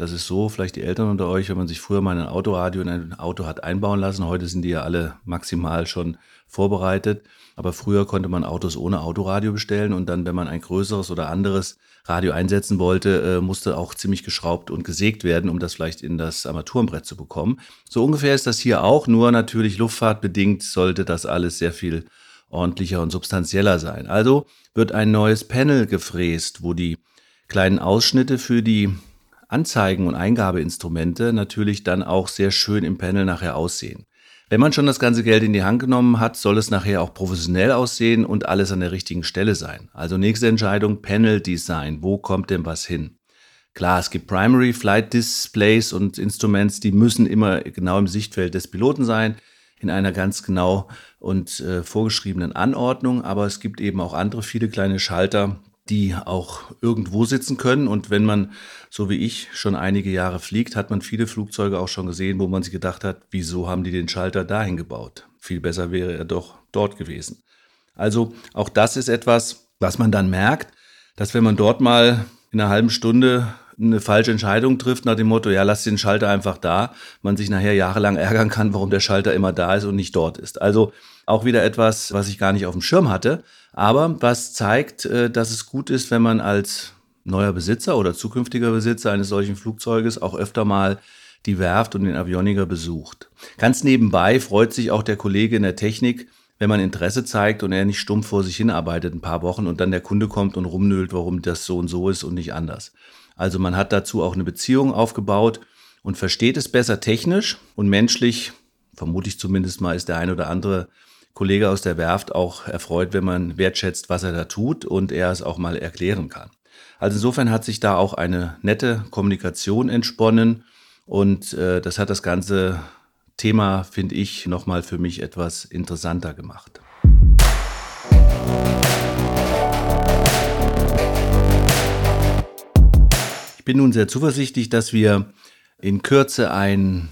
Das 0.00 0.12
ist 0.12 0.26
so, 0.26 0.48
vielleicht 0.48 0.76
die 0.76 0.82
Eltern 0.82 1.10
unter 1.10 1.28
euch, 1.28 1.50
wenn 1.50 1.58
man 1.58 1.68
sich 1.68 1.78
früher 1.78 2.00
mal 2.00 2.18
ein 2.18 2.26
Autoradio 2.26 2.80
in 2.80 2.88
ein 2.88 3.18
Auto 3.18 3.44
hat 3.44 3.62
einbauen 3.64 4.00
lassen. 4.00 4.24
Heute 4.24 4.46
sind 4.46 4.62
die 4.62 4.70
ja 4.70 4.80
alle 4.80 5.16
maximal 5.26 5.86
schon 5.86 6.16
vorbereitet. 6.46 7.22
Aber 7.54 7.74
früher 7.74 8.06
konnte 8.06 8.30
man 8.30 8.42
Autos 8.42 8.78
ohne 8.78 9.02
Autoradio 9.02 9.52
bestellen 9.52 9.92
und 9.92 10.08
dann, 10.08 10.24
wenn 10.24 10.34
man 10.34 10.48
ein 10.48 10.62
größeres 10.62 11.10
oder 11.10 11.28
anderes 11.28 11.76
Radio 12.06 12.32
einsetzen 12.32 12.78
wollte, 12.78 13.20
äh, 13.20 13.40
musste 13.42 13.76
auch 13.76 13.94
ziemlich 13.94 14.22
geschraubt 14.22 14.70
und 14.70 14.84
gesägt 14.84 15.22
werden, 15.22 15.50
um 15.50 15.58
das 15.58 15.74
vielleicht 15.74 16.00
in 16.00 16.16
das 16.16 16.46
Armaturenbrett 16.46 17.04
zu 17.04 17.14
bekommen. 17.14 17.60
So 17.86 18.02
ungefähr 18.02 18.34
ist 18.34 18.46
das 18.46 18.58
hier 18.58 18.82
auch, 18.82 19.06
nur 19.06 19.30
natürlich 19.30 19.76
luftfahrtbedingt 19.76 20.62
sollte 20.62 21.04
das 21.04 21.26
alles 21.26 21.58
sehr 21.58 21.74
viel 21.74 22.06
ordentlicher 22.48 23.02
und 23.02 23.10
substanzieller 23.10 23.78
sein. 23.78 24.06
Also 24.06 24.46
wird 24.72 24.92
ein 24.92 25.10
neues 25.10 25.44
Panel 25.44 25.84
gefräst, 25.84 26.62
wo 26.62 26.72
die 26.72 26.96
kleinen 27.48 27.78
Ausschnitte 27.78 28.38
für 28.38 28.62
die 28.62 28.94
Anzeigen- 29.50 30.06
und 30.06 30.14
Eingabeinstrumente 30.14 31.32
natürlich 31.32 31.82
dann 31.82 32.02
auch 32.02 32.28
sehr 32.28 32.50
schön 32.50 32.84
im 32.84 32.98
Panel 32.98 33.24
nachher 33.24 33.56
aussehen. 33.56 34.06
Wenn 34.48 34.60
man 34.60 34.72
schon 34.72 34.86
das 34.86 34.98
ganze 34.98 35.22
Geld 35.22 35.42
in 35.42 35.52
die 35.52 35.62
Hand 35.62 35.80
genommen 35.80 36.18
hat, 36.18 36.36
soll 36.36 36.58
es 36.58 36.70
nachher 36.70 37.02
auch 37.02 37.14
professionell 37.14 37.70
aussehen 37.70 38.24
und 38.24 38.48
alles 38.48 38.72
an 38.72 38.80
der 38.80 38.90
richtigen 38.90 39.22
Stelle 39.22 39.54
sein. 39.54 39.88
Also 39.92 40.18
nächste 40.18 40.48
Entscheidung, 40.48 41.02
Panel 41.02 41.40
Design. 41.40 42.02
Wo 42.02 42.18
kommt 42.18 42.50
denn 42.50 42.64
was 42.64 42.84
hin? 42.84 43.18
Klar, 43.74 44.00
es 44.00 44.10
gibt 44.10 44.26
Primary 44.26 44.72
Flight 44.72 45.12
Displays 45.12 45.92
und 45.92 46.18
Instruments, 46.18 46.80
die 46.80 46.90
müssen 46.90 47.26
immer 47.26 47.60
genau 47.60 47.98
im 47.98 48.08
Sichtfeld 48.08 48.54
des 48.54 48.66
Piloten 48.66 49.04
sein, 49.04 49.36
in 49.78 49.88
einer 49.88 50.10
ganz 50.10 50.42
genau 50.42 50.88
und 51.20 51.60
äh, 51.60 51.84
vorgeschriebenen 51.84 52.52
Anordnung. 52.52 53.22
Aber 53.24 53.46
es 53.46 53.60
gibt 53.60 53.80
eben 53.80 54.00
auch 54.00 54.14
andere 54.14 54.42
viele 54.42 54.68
kleine 54.68 54.98
Schalter, 54.98 55.60
die 55.90 56.14
auch 56.14 56.62
irgendwo 56.80 57.24
sitzen 57.24 57.56
können. 57.56 57.88
Und 57.88 58.10
wenn 58.10 58.24
man, 58.24 58.52
so 58.88 59.10
wie 59.10 59.18
ich, 59.18 59.48
schon 59.52 59.74
einige 59.74 60.10
Jahre 60.10 60.38
fliegt, 60.38 60.76
hat 60.76 60.90
man 60.90 61.02
viele 61.02 61.26
Flugzeuge 61.26 61.78
auch 61.78 61.88
schon 61.88 62.06
gesehen, 62.06 62.38
wo 62.38 62.46
man 62.46 62.62
sich 62.62 62.72
gedacht 62.72 63.04
hat, 63.04 63.22
wieso 63.30 63.68
haben 63.68 63.84
die 63.84 63.90
den 63.90 64.08
Schalter 64.08 64.44
dahin 64.44 64.76
gebaut? 64.76 65.26
Viel 65.38 65.60
besser 65.60 65.90
wäre 65.90 66.16
er 66.16 66.24
doch 66.24 66.54
dort 66.72 66.96
gewesen. 66.96 67.42
Also 67.94 68.32
auch 68.54 68.68
das 68.68 68.96
ist 68.96 69.08
etwas, 69.08 69.68
was 69.80 69.98
man 69.98 70.12
dann 70.12 70.30
merkt, 70.30 70.72
dass 71.16 71.34
wenn 71.34 71.44
man 71.44 71.56
dort 71.56 71.80
mal 71.80 72.24
in 72.52 72.60
einer 72.60 72.70
halben 72.70 72.90
Stunde 72.90 73.54
eine 73.80 74.00
falsche 74.00 74.30
Entscheidung 74.30 74.78
trifft 74.78 75.06
nach 75.06 75.16
dem 75.16 75.26
Motto, 75.26 75.50
ja, 75.50 75.62
lass 75.62 75.84
den 75.84 75.98
Schalter 75.98 76.28
einfach 76.28 76.58
da, 76.58 76.94
man 77.22 77.36
sich 77.36 77.48
nachher 77.48 77.74
jahrelang 77.74 78.16
ärgern 78.16 78.50
kann, 78.50 78.74
warum 78.74 78.90
der 78.90 79.00
Schalter 79.00 79.32
immer 79.32 79.52
da 79.52 79.74
ist 79.74 79.84
und 79.84 79.96
nicht 79.96 80.14
dort 80.14 80.38
ist. 80.38 80.60
Also 80.60 80.92
auch 81.26 81.44
wieder 81.44 81.64
etwas, 81.64 82.12
was 82.12 82.28
ich 82.28 82.38
gar 82.38 82.52
nicht 82.52 82.66
auf 82.66 82.74
dem 82.74 82.82
Schirm 82.82 83.08
hatte, 83.08 83.42
aber 83.72 84.20
was 84.20 84.52
zeigt, 84.52 85.04
äh, 85.04 85.30
dass 85.30 85.50
es 85.50 85.66
gut 85.66 85.90
ist, 85.90 86.10
wenn 86.10 86.22
man 86.22 86.40
als 86.40 86.92
neuer 87.24 87.52
Besitzer 87.52 87.96
oder 87.96 88.14
zukünftiger 88.14 88.70
Besitzer 88.70 89.12
eines 89.12 89.28
solchen 89.28 89.56
Flugzeuges 89.56 90.20
auch 90.20 90.34
öfter 90.34 90.64
mal 90.64 90.98
die 91.46 91.58
Werft 91.58 91.94
und 91.94 92.04
den 92.04 92.16
Avioniker 92.16 92.66
besucht. 92.66 93.30
Ganz 93.56 93.84
nebenbei 93.84 94.40
freut 94.40 94.72
sich 94.72 94.90
auch 94.90 95.02
der 95.02 95.16
Kollege 95.16 95.56
in 95.56 95.62
der 95.62 95.76
Technik, 95.76 96.28
wenn 96.58 96.68
man 96.68 96.80
Interesse 96.80 97.24
zeigt 97.24 97.62
und 97.62 97.72
er 97.72 97.86
nicht 97.86 97.98
stumpf 97.98 98.28
vor 98.28 98.42
sich 98.44 98.56
hinarbeitet 98.56 99.14
ein 99.14 99.22
paar 99.22 99.40
Wochen 99.42 99.66
und 99.66 99.80
dann 99.80 99.90
der 99.90 100.02
Kunde 100.02 100.28
kommt 100.28 100.56
und 100.56 100.66
rumnölt, 100.66 101.12
warum 101.12 101.40
das 101.40 101.64
so 101.64 101.78
und 101.78 101.88
so 101.88 102.10
ist 102.10 102.22
und 102.22 102.34
nicht 102.34 102.52
anders. 102.52 102.92
Also 103.36 103.58
man 103.58 103.76
hat 103.76 103.92
dazu 103.92 104.22
auch 104.22 104.34
eine 104.34 104.44
Beziehung 104.44 104.92
aufgebaut 104.92 105.60
und 106.02 106.18
versteht 106.18 106.58
es 106.58 106.68
besser 106.68 107.00
technisch 107.00 107.56
und 107.76 107.88
menschlich, 107.88 108.52
vermute 108.94 109.28
ich 109.28 109.38
zumindest 109.38 109.80
mal, 109.80 109.96
ist 109.96 110.08
der 110.08 110.18
ein 110.18 110.30
oder 110.30 110.50
andere 110.50 110.88
Kollege 111.34 111.68
aus 111.68 111.82
der 111.82 111.96
Werft 111.96 112.34
auch 112.34 112.66
erfreut, 112.66 113.12
wenn 113.12 113.24
man 113.24 113.56
wertschätzt, 113.56 114.08
was 114.10 114.22
er 114.22 114.32
da 114.32 114.44
tut 114.44 114.84
und 114.84 115.12
er 115.12 115.30
es 115.30 115.42
auch 115.42 115.58
mal 115.58 115.76
erklären 115.76 116.28
kann. 116.28 116.50
Also 116.98 117.16
insofern 117.16 117.50
hat 117.50 117.64
sich 117.64 117.80
da 117.80 117.96
auch 117.96 118.14
eine 118.14 118.58
nette 118.62 119.04
Kommunikation 119.10 119.88
entsponnen 119.88 120.64
und 121.06 121.54
äh, 121.54 121.80
das 121.80 121.98
hat 121.98 122.10
das 122.10 122.22
ganze 122.22 122.80
Thema, 123.36 123.84
finde 123.84 124.14
ich, 124.16 124.46
nochmal 124.46 124.82
für 124.82 124.98
mich 124.98 125.22
etwas 125.22 125.64
interessanter 125.64 126.34
gemacht. 126.34 126.80
Ich 133.56 133.64
bin 133.64 133.78
nun 133.78 133.92
sehr 133.92 134.08
zuversichtlich, 134.08 134.68
dass 134.68 134.92
wir 134.92 135.32
in 135.78 136.02
Kürze 136.02 136.50
ein 136.50 137.08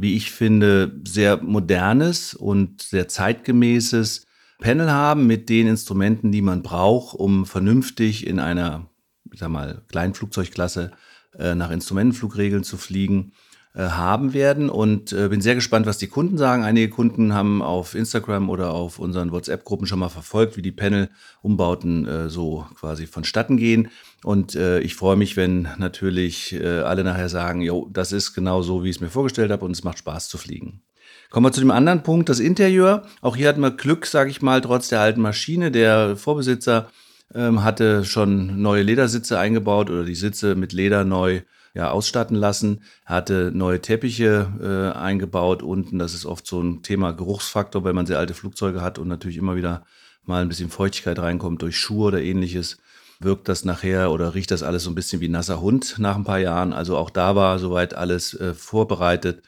wie 0.00 0.16
ich 0.16 0.30
finde, 0.30 1.00
sehr 1.06 1.42
modernes 1.42 2.34
und 2.34 2.82
sehr 2.82 3.08
zeitgemäßes 3.08 4.26
Panel 4.60 4.90
haben 4.90 5.26
mit 5.26 5.48
den 5.48 5.66
Instrumenten, 5.66 6.32
die 6.32 6.42
man 6.42 6.62
braucht, 6.62 7.14
um 7.14 7.46
vernünftig 7.46 8.26
in 8.26 8.40
einer, 8.40 8.90
ich 9.32 9.40
sag 9.40 9.50
mal, 9.50 9.82
kleinen 9.88 10.14
Flugzeugklasse 10.14 10.90
äh, 11.38 11.54
nach 11.54 11.70
Instrumentenflugregeln 11.70 12.64
zu 12.64 12.76
fliegen 12.76 13.32
äh, 13.74 13.82
haben 13.90 14.32
werden 14.32 14.70
und 14.70 15.12
äh, 15.12 15.28
bin 15.28 15.40
sehr 15.40 15.54
gespannt, 15.54 15.86
was 15.86 15.98
die 15.98 16.08
Kunden 16.08 16.38
sagen. 16.38 16.64
Einige 16.64 16.88
Kunden 16.88 17.34
haben 17.34 17.62
auf 17.62 17.94
Instagram 17.94 18.50
oder 18.50 18.72
auf 18.72 18.98
unseren 18.98 19.30
WhatsApp-Gruppen 19.30 19.86
schon 19.86 20.00
mal 20.00 20.08
verfolgt, 20.08 20.56
wie 20.56 20.62
die 20.62 20.72
Panel-Umbauten 20.72 22.06
äh, 22.08 22.28
so 22.28 22.66
quasi 22.74 23.06
vonstatten 23.06 23.56
gehen. 23.56 23.90
Und 24.24 24.56
äh, 24.56 24.80
ich 24.80 24.96
freue 24.96 25.16
mich, 25.16 25.36
wenn 25.36 25.68
natürlich 25.78 26.54
äh, 26.54 26.80
alle 26.80 27.04
nachher 27.04 27.28
sagen, 27.28 27.60
jo, 27.62 27.88
das 27.92 28.12
ist 28.12 28.34
genau 28.34 28.62
so, 28.62 28.82
wie 28.82 28.90
ich 28.90 28.96
es 28.96 29.00
mir 29.00 29.10
vorgestellt 29.10 29.50
habe 29.50 29.64
und 29.64 29.70
es 29.70 29.84
macht 29.84 29.98
Spaß 29.98 30.28
zu 30.28 30.38
fliegen. 30.38 30.82
Kommen 31.30 31.46
wir 31.46 31.52
zu 31.52 31.60
dem 31.60 31.70
anderen 31.70 32.02
Punkt, 32.02 32.28
das 32.28 32.40
Interieur. 32.40 33.06
Auch 33.20 33.36
hier 33.36 33.48
hatten 33.48 33.60
wir 33.60 33.70
Glück, 33.70 34.06
sage 34.06 34.30
ich 34.30 34.42
mal, 34.42 34.60
trotz 34.60 34.88
der 34.88 35.00
alten 35.00 35.20
Maschine. 35.20 35.70
Der 35.70 36.16
Vorbesitzer 36.16 36.90
ähm, 37.34 37.62
hatte 37.62 38.04
schon 38.04 38.60
neue 38.60 38.82
Ledersitze 38.82 39.38
eingebaut 39.38 39.90
oder 39.90 40.04
die 40.04 40.14
Sitze 40.14 40.54
mit 40.54 40.72
Leder 40.72 41.04
neu 41.04 41.42
ja, 41.74 41.90
ausstatten 41.90 42.34
lassen, 42.34 42.82
hatte 43.04 43.52
neue 43.54 43.80
Teppiche 43.80 44.92
äh, 44.94 44.98
eingebaut 44.98 45.62
unten. 45.62 45.98
Das 45.98 46.14
ist 46.14 46.26
oft 46.26 46.46
so 46.46 46.60
ein 46.60 46.82
Thema 46.82 47.12
Geruchsfaktor, 47.12 47.84
weil 47.84 47.92
man 47.92 48.06
sehr 48.06 48.18
alte 48.18 48.34
Flugzeuge 48.34 48.80
hat 48.80 48.98
und 48.98 49.06
natürlich 49.06 49.36
immer 49.36 49.54
wieder 49.54 49.84
mal 50.24 50.42
ein 50.42 50.48
bisschen 50.48 50.70
Feuchtigkeit 50.70 51.18
reinkommt 51.18 51.62
durch 51.62 51.76
Schuhe 51.76 52.08
oder 52.08 52.22
ähnliches. 52.22 52.78
Wirkt 53.20 53.48
das 53.48 53.64
nachher 53.64 54.12
oder 54.12 54.34
riecht 54.34 54.50
das 54.50 54.62
alles 54.62 54.84
so 54.84 54.90
ein 54.90 54.94
bisschen 54.94 55.20
wie 55.20 55.28
nasser 55.28 55.60
Hund 55.60 55.96
nach 55.98 56.16
ein 56.16 56.24
paar 56.24 56.38
Jahren. 56.38 56.72
Also 56.72 56.96
auch 56.96 57.10
da 57.10 57.34
war 57.34 57.58
soweit 57.58 57.94
alles 57.94 58.34
äh, 58.34 58.54
vorbereitet. 58.54 59.42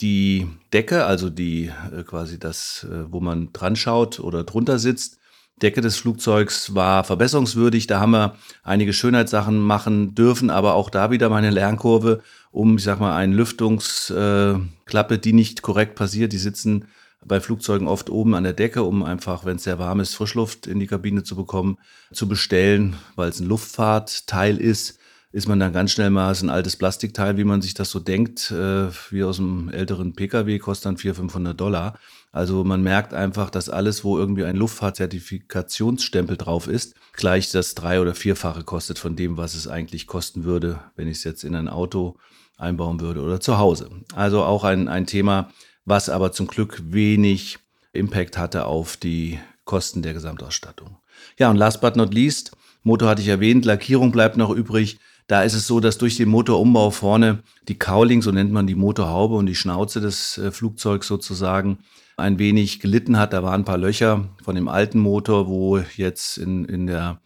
Die 0.00 0.48
Decke, 0.72 1.06
also 1.06 1.30
die 1.30 1.70
äh, 1.96 2.02
quasi 2.02 2.38
das, 2.38 2.86
äh, 2.90 3.10
wo 3.10 3.20
man 3.20 3.52
dran 3.52 3.76
schaut 3.76 4.20
oder 4.20 4.44
drunter 4.44 4.78
sitzt, 4.78 5.18
Decke 5.62 5.80
des 5.80 5.96
Flugzeugs 5.96 6.74
war 6.74 7.04
verbesserungswürdig. 7.04 7.86
Da 7.86 8.00
haben 8.00 8.10
wir 8.10 8.36
einige 8.64 8.92
Schönheitssachen 8.92 9.60
machen 9.60 10.14
dürfen, 10.14 10.50
aber 10.50 10.74
auch 10.74 10.90
da 10.90 11.10
wieder 11.12 11.28
meine 11.28 11.50
Lernkurve, 11.50 12.22
um, 12.50 12.76
ich 12.76 12.82
sag 12.82 12.98
mal, 12.98 13.14
eine 13.14 13.36
Lüftungsklappe, 13.36 15.18
die 15.18 15.32
nicht 15.32 15.62
korrekt 15.62 15.94
passiert. 15.94 16.32
Die 16.32 16.38
sitzen 16.38 16.86
bei 17.26 17.40
Flugzeugen 17.40 17.88
oft 17.88 18.10
oben 18.10 18.34
an 18.34 18.44
der 18.44 18.52
Decke, 18.52 18.82
um 18.82 19.02
einfach, 19.02 19.44
wenn 19.44 19.56
es 19.56 19.64
sehr 19.64 19.78
warm 19.78 20.00
ist, 20.00 20.14
Frischluft 20.14 20.66
in 20.66 20.80
die 20.80 20.86
Kabine 20.86 21.22
zu 21.22 21.36
bekommen, 21.36 21.78
zu 22.12 22.28
bestellen, 22.28 22.96
weil 23.16 23.28
es 23.28 23.40
ein 23.40 23.48
Luftfahrtteil 23.48 24.58
ist 24.58 24.98
ist 25.34 25.48
man 25.48 25.58
dann 25.58 25.72
ganz 25.72 25.90
schnell 25.90 26.10
mal 26.10 26.32
ein 26.32 26.48
altes 26.48 26.76
Plastikteil, 26.76 27.36
wie 27.36 27.42
man 27.42 27.60
sich 27.60 27.74
das 27.74 27.90
so 27.90 27.98
denkt, 27.98 28.52
äh, 28.52 28.86
wie 29.10 29.24
aus 29.24 29.40
einem 29.40 29.68
älteren 29.68 30.14
Pkw, 30.14 30.60
kostet 30.60 30.86
dann 30.86 30.96
400, 30.96 31.16
500 31.22 31.60
Dollar. 31.60 31.98
Also 32.30 32.62
man 32.62 32.84
merkt 32.84 33.14
einfach, 33.14 33.50
dass 33.50 33.68
alles, 33.68 34.04
wo 34.04 34.16
irgendwie 34.16 34.44
ein 34.44 34.54
Luftfahrtzertifikationsstempel 34.54 36.36
drauf 36.36 36.68
ist, 36.68 36.94
gleich 37.14 37.50
das 37.50 37.74
drei- 37.74 38.00
oder 38.00 38.14
vierfache 38.14 38.62
kostet 38.62 39.00
von 39.00 39.16
dem, 39.16 39.36
was 39.36 39.56
es 39.56 39.66
eigentlich 39.66 40.06
kosten 40.06 40.44
würde, 40.44 40.78
wenn 40.94 41.08
ich 41.08 41.18
es 41.18 41.24
jetzt 41.24 41.42
in 41.42 41.56
ein 41.56 41.68
Auto 41.68 42.16
einbauen 42.56 43.00
würde 43.00 43.20
oder 43.20 43.40
zu 43.40 43.58
Hause. 43.58 43.90
Also 44.14 44.44
auch 44.44 44.62
ein, 44.62 44.86
ein 44.86 45.06
Thema, 45.06 45.50
was 45.84 46.08
aber 46.08 46.32
zum 46.32 46.46
Glück 46.46 46.80
wenig 46.86 47.58
Impact 47.92 48.38
hatte 48.38 48.66
auf 48.66 48.96
die 48.96 49.38
Kosten 49.64 50.02
der 50.02 50.12
Gesamtausstattung. 50.12 50.96
Ja, 51.38 51.50
und 51.50 51.56
last 51.56 51.80
but 51.80 51.96
not 51.96 52.12
least, 52.12 52.52
Motor 52.82 53.08
hatte 53.08 53.22
ich 53.22 53.28
erwähnt, 53.28 53.64
Lackierung 53.64 54.12
bleibt 54.12 54.36
noch 54.36 54.50
übrig. 54.50 54.98
Da 55.26 55.42
ist 55.42 55.54
es 55.54 55.66
so, 55.66 55.80
dass 55.80 55.96
durch 55.96 56.16
den 56.16 56.28
Motorumbau 56.28 56.90
vorne 56.90 57.42
die 57.66 57.78
Cowling, 57.78 58.20
so 58.20 58.30
nennt 58.30 58.52
man 58.52 58.66
die 58.66 58.74
Motorhaube 58.74 59.36
und 59.36 59.46
die 59.46 59.54
Schnauze 59.54 60.00
des 60.00 60.36
äh, 60.36 60.52
Flugzeugs 60.52 61.06
sozusagen, 61.06 61.78
ein 62.16 62.38
wenig 62.38 62.80
gelitten 62.80 63.18
hat. 63.18 63.32
Da 63.32 63.42
waren 63.42 63.62
ein 63.62 63.64
paar 63.64 63.78
Löcher 63.78 64.28
von 64.42 64.54
dem 64.54 64.68
alten 64.68 64.98
Motor, 64.98 65.48
wo 65.48 65.78
jetzt 65.96 66.36
in, 66.36 66.66
in 66.66 66.86
der 66.86 67.20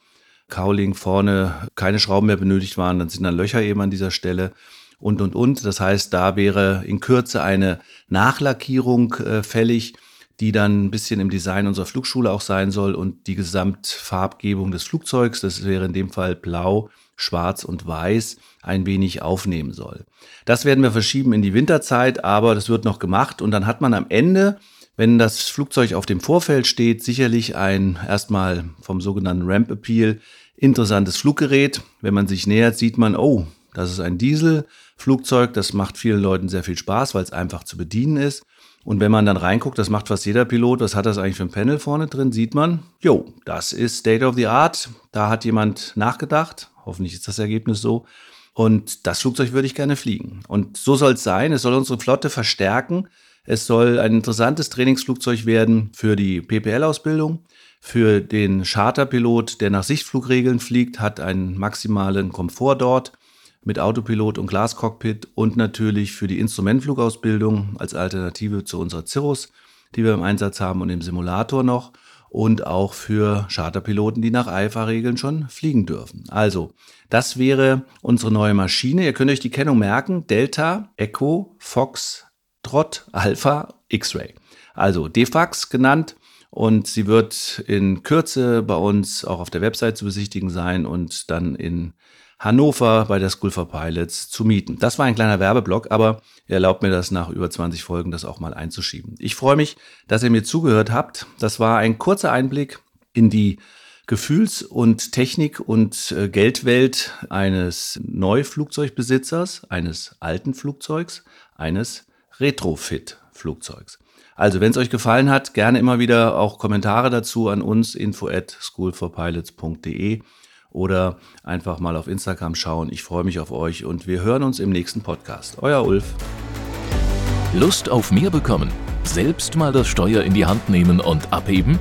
Cowling 0.48 0.94
vorne 0.94 1.68
keine 1.74 1.98
Schrauben 1.98 2.28
mehr 2.28 2.36
benötigt 2.36 2.78
waren. 2.78 3.00
Dann 3.00 3.08
sind 3.08 3.24
dann 3.24 3.36
Löcher 3.36 3.60
eben 3.62 3.80
an 3.80 3.90
dieser 3.90 4.12
Stelle 4.12 4.52
und, 4.98 5.20
und, 5.20 5.34
und. 5.34 5.64
Das 5.64 5.80
heißt, 5.80 6.12
da 6.12 6.36
wäre 6.36 6.82
in 6.86 7.00
Kürze 7.00 7.42
eine 7.42 7.80
Nachlackierung 8.08 9.14
äh, 9.14 9.42
fällig, 9.42 9.94
die 10.40 10.52
dann 10.52 10.84
ein 10.84 10.90
bisschen 10.90 11.20
im 11.20 11.30
Design 11.30 11.66
unserer 11.66 11.86
Flugschule 11.86 12.30
auch 12.30 12.40
sein 12.40 12.70
soll 12.70 12.94
und 12.94 13.26
die 13.26 13.34
Gesamtfarbgebung 13.34 14.70
des 14.70 14.84
Flugzeugs, 14.84 15.40
das 15.40 15.64
wäre 15.64 15.86
in 15.86 15.92
dem 15.92 16.10
Fall 16.10 16.36
blau, 16.36 16.90
schwarz 17.16 17.64
und 17.64 17.86
weiß, 17.86 18.36
ein 18.62 18.86
wenig 18.86 19.22
aufnehmen 19.22 19.72
soll. 19.72 20.04
Das 20.44 20.64
werden 20.64 20.84
wir 20.84 20.92
verschieben 20.92 21.32
in 21.32 21.42
die 21.42 21.54
Winterzeit, 21.54 22.24
aber 22.24 22.54
das 22.54 22.68
wird 22.68 22.84
noch 22.84 23.00
gemacht 23.00 23.42
und 23.42 23.50
dann 23.50 23.66
hat 23.66 23.80
man 23.80 23.94
am 23.94 24.06
Ende, 24.10 24.60
wenn 24.96 25.18
das 25.18 25.48
Flugzeug 25.48 25.94
auf 25.94 26.06
dem 26.06 26.20
Vorfeld 26.20 26.68
steht, 26.68 27.02
sicherlich 27.02 27.56
ein 27.56 27.98
erstmal 28.06 28.64
vom 28.80 29.00
sogenannten 29.00 29.50
Ramp 29.50 29.70
Appeal 29.70 30.20
interessantes 30.56 31.16
Fluggerät. 31.16 31.82
Wenn 32.00 32.14
man 32.14 32.26
sich 32.26 32.46
nähert, 32.46 32.76
sieht 32.76 32.98
man, 32.98 33.16
oh, 33.16 33.46
das 33.74 33.90
ist 33.90 34.00
ein 34.00 34.18
Dieselflugzeug, 34.18 35.52
das 35.52 35.72
macht 35.72 35.98
vielen 35.98 36.20
Leuten 36.20 36.48
sehr 36.48 36.62
viel 36.62 36.76
Spaß, 36.76 37.14
weil 37.14 37.22
es 37.22 37.32
einfach 37.32 37.64
zu 37.64 37.76
bedienen 37.76 38.16
ist. 38.16 38.44
Und 38.84 39.00
wenn 39.00 39.10
man 39.10 39.26
dann 39.26 39.36
reinguckt, 39.36 39.78
das 39.78 39.90
macht 39.90 40.08
fast 40.08 40.24
jeder 40.24 40.44
Pilot, 40.44 40.80
was 40.80 40.94
hat 40.94 41.04
das 41.04 41.18
eigentlich 41.18 41.36
für 41.36 41.42
ein 41.42 41.50
Panel 41.50 41.78
vorne 41.78 42.06
drin, 42.06 42.32
sieht 42.32 42.54
man, 42.54 42.80
jo, 43.00 43.26
das 43.44 43.72
ist 43.72 43.98
State 43.98 44.24
of 44.24 44.34
the 44.34 44.46
Art. 44.46 44.88
Da 45.12 45.28
hat 45.28 45.44
jemand 45.44 45.92
nachgedacht. 45.94 46.70
Hoffentlich 46.86 47.12
ist 47.14 47.28
das 47.28 47.38
Ergebnis 47.38 47.82
so. 47.82 48.06
Und 48.54 49.06
das 49.06 49.20
Flugzeug 49.20 49.52
würde 49.52 49.66
ich 49.66 49.74
gerne 49.74 49.94
fliegen. 49.94 50.40
Und 50.48 50.76
so 50.76 50.96
soll 50.96 51.12
es 51.12 51.22
sein. 51.22 51.52
Es 51.52 51.62
soll 51.62 51.74
unsere 51.74 52.00
Flotte 52.00 52.30
verstärken. 52.30 53.08
Es 53.44 53.66
soll 53.66 53.98
ein 53.98 54.14
interessantes 54.14 54.70
Trainingsflugzeug 54.70 55.44
werden 55.44 55.90
für 55.94 56.16
die 56.16 56.40
PPL-Ausbildung. 56.40 57.44
Für 57.80 58.20
den 58.20 58.64
Charterpilot, 58.64 59.60
der 59.60 59.70
nach 59.70 59.84
Sichtflugregeln 59.84 60.60
fliegt, 60.60 60.98
hat 60.98 61.20
einen 61.20 61.58
maximalen 61.58 62.32
Komfort 62.32 62.76
dort 62.76 63.12
mit 63.68 63.78
Autopilot 63.78 64.38
und 64.38 64.46
Glascockpit 64.46 65.28
und 65.34 65.58
natürlich 65.58 66.12
für 66.12 66.26
die 66.26 66.40
Instrumentflugausbildung 66.40 67.76
als 67.78 67.94
Alternative 67.94 68.64
zu 68.64 68.80
unserer 68.80 69.04
Cirrus, 69.06 69.52
die 69.94 70.02
wir 70.02 70.14
im 70.14 70.22
Einsatz 70.22 70.58
haben 70.60 70.80
und 70.80 70.88
im 70.88 71.02
Simulator 71.02 71.62
noch 71.62 71.92
und 72.30 72.66
auch 72.66 72.94
für 72.94 73.46
Charterpiloten, 73.54 74.22
die 74.22 74.30
nach 74.30 74.46
IFA-Regeln 74.48 75.18
schon 75.18 75.50
fliegen 75.50 75.84
dürfen. 75.84 76.24
Also, 76.28 76.72
das 77.10 77.38
wäre 77.38 77.84
unsere 78.00 78.32
neue 78.32 78.54
Maschine. 78.54 79.04
Ihr 79.04 79.12
könnt 79.12 79.30
euch 79.30 79.40
die 79.40 79.50
Kennung 79.50 79.78
merken. 79.78 80.26
Delta, 80.26 80.90
Echo, 80.96 81.54
Fox, 81.58 82.26
Trot, 82.62 83.06
Alpha, 83.12 83.74
X-Ray. 83.88 84.34
Also 84.72 85.08
DEFAX 85.08 85.68
genannt 85.68 86.16
und 86.48 86.86
sie 86.86 87.06
wird 87.06 87.62
in 87.66 88.02
Kürze 88.02 88.62
bei 88.62 88.76
uns 88.76 89.26
auch 89.26 89.40
auf 89.40 89.50
der 89.50 89.60
Website 89.60 89.98
zu 89.98 90.06
besichtigen 90.06 90.48
sein 90.48 90.86
und 90.86 91.30
dann 91.30 91.54
in 91.54 91.92
Hannover 92.38 93.06
bei 93.06 93.18
der 93.18 93.30
School 93.30 93.50
for 93.50 93.68
Pilots 93.68 94.28
zu 94.28 94.44
mieten. 94.44 94.78
Das 94.78 94.98
war 94.98 95.06
ein 95.06 95.16
kleiner 95.16 95.40
Werbeblock, 95.40 95.90
aber 95.90 96.22
ihr 96.46 96.54
erlaubt 96.54 96.82
mir 96.82 96.90
das 96.90 97.10
nach 97.10 97.30
über 97.30 97.50
20 97.50 97.82
Folgen, 97.82 98.10
das 98.10 98.24
auch 98.24 98.38
mal 98.38 98.54
einzuschieben. 98.54 99.16
Ich 99.18 99.34
freue 99.34 99.56
mich, 99.56 99.76
dass 100.06 100.22
ihr 100.22 100.30
mir 100.30 100.44
zugehört 100.44 100.92
habt. 100.92 101.26
Das 101.40 101.58
war 101.58 101.78
ein 101.78 101.98
kurzer 101.98 102.30
Einblick 102.30 102.78
in 103.12 103.28
die 103.28 103.58
Gefühls- 104.06 104.62
und 104.62 105.12
Technik- 105.12 105.60
und 105.60 106.12
äh, 106.12 106.28
Geldwelt 106.28 107.12
eines 107.28 108.00
Neuflugzeugbesitzers, 108.02 109.68
eines 109.68 110.16
alten 110.20 110.54
Flugzeugs, 110.54 111.24
eines 111.56 112.06
Retrofit-Flugzeugs. 112.38 113.98
Also, 114.34 114.60
wenn 114.60 114.70
es 114.70 114.76
euch 114.76 114.88
gefallen 114.88 115.28
hat, 115.28 115.52
gerne 115.52 115.80
immer 115.80 115.98
wieder 115.98 116.38
auch 116.38 116.58
Kommentare 116.58 117.10
dazu 117.10 117.48
an 117.48 117.60
uns 117.60 117.96
info 117.96 118.28
at 118.28 118.56
schoolforpilots.de 118.60 120.20
oder 120.70 121.16
einfach 121.42 121.78
mal 121.78 121.96
auf 121.96 122.08
Instagram 122.08 122.54
schauen. 122.54 122.88
Ich 122.90 123.02
freue 123.02 123.24
mich 123.24 123.38
auf 123.38 123.50
euch 123.50 123.84
und 123.84 124.06
wir 124.06 124.22
hören 124.22 124.42
uns 124.42 124.60
im 124.60 124.70
nächsten 124.70 125.02
Podcast. 125.02 125.58
Euer 125.62 125.84
Ulf. 125.84 126.14
Lust 127.54 127.88
auf 127.88 128.12
mehr 128.12 128.30
bekommen? 128.30 128.70
Selbst 129.04 129.56
mal 129.56 129.72
das 129.72 129.88
Steuer 129.88 130.22
in 130.22 130.34
die 130.34 130.44
Hand 130.44 130.68
nehmen 130.68 131.00
und 131.00 131.32
abheben? 131.32 131.78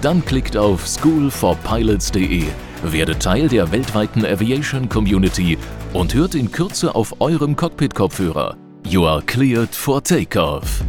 Dann 0.00 0.24
klickt 0.24 0.56
auf 0.56 0.86
schoolforpilots.de, 0.86 2.44
werdet 2.82 3.22
Teil 3.22 3.48
der 3.48 3.70
weltweiten 3.70 4.24
Aviation 4.24 4.88
Community 4.88 5.58
und 5.92 6.14
hört 6.14 6.34
in 6.34 6.50
Kürze 6.50 6.94
auf 6.94 7.20
eurem 7.20 7.54
Cockpit-Kopfhörer. 7.54 8.56
You 8.88 9.06
are 9.06 9.22
cleared 9.22 9.74
for 9.74 10.02
takeoff. 10.02 10.82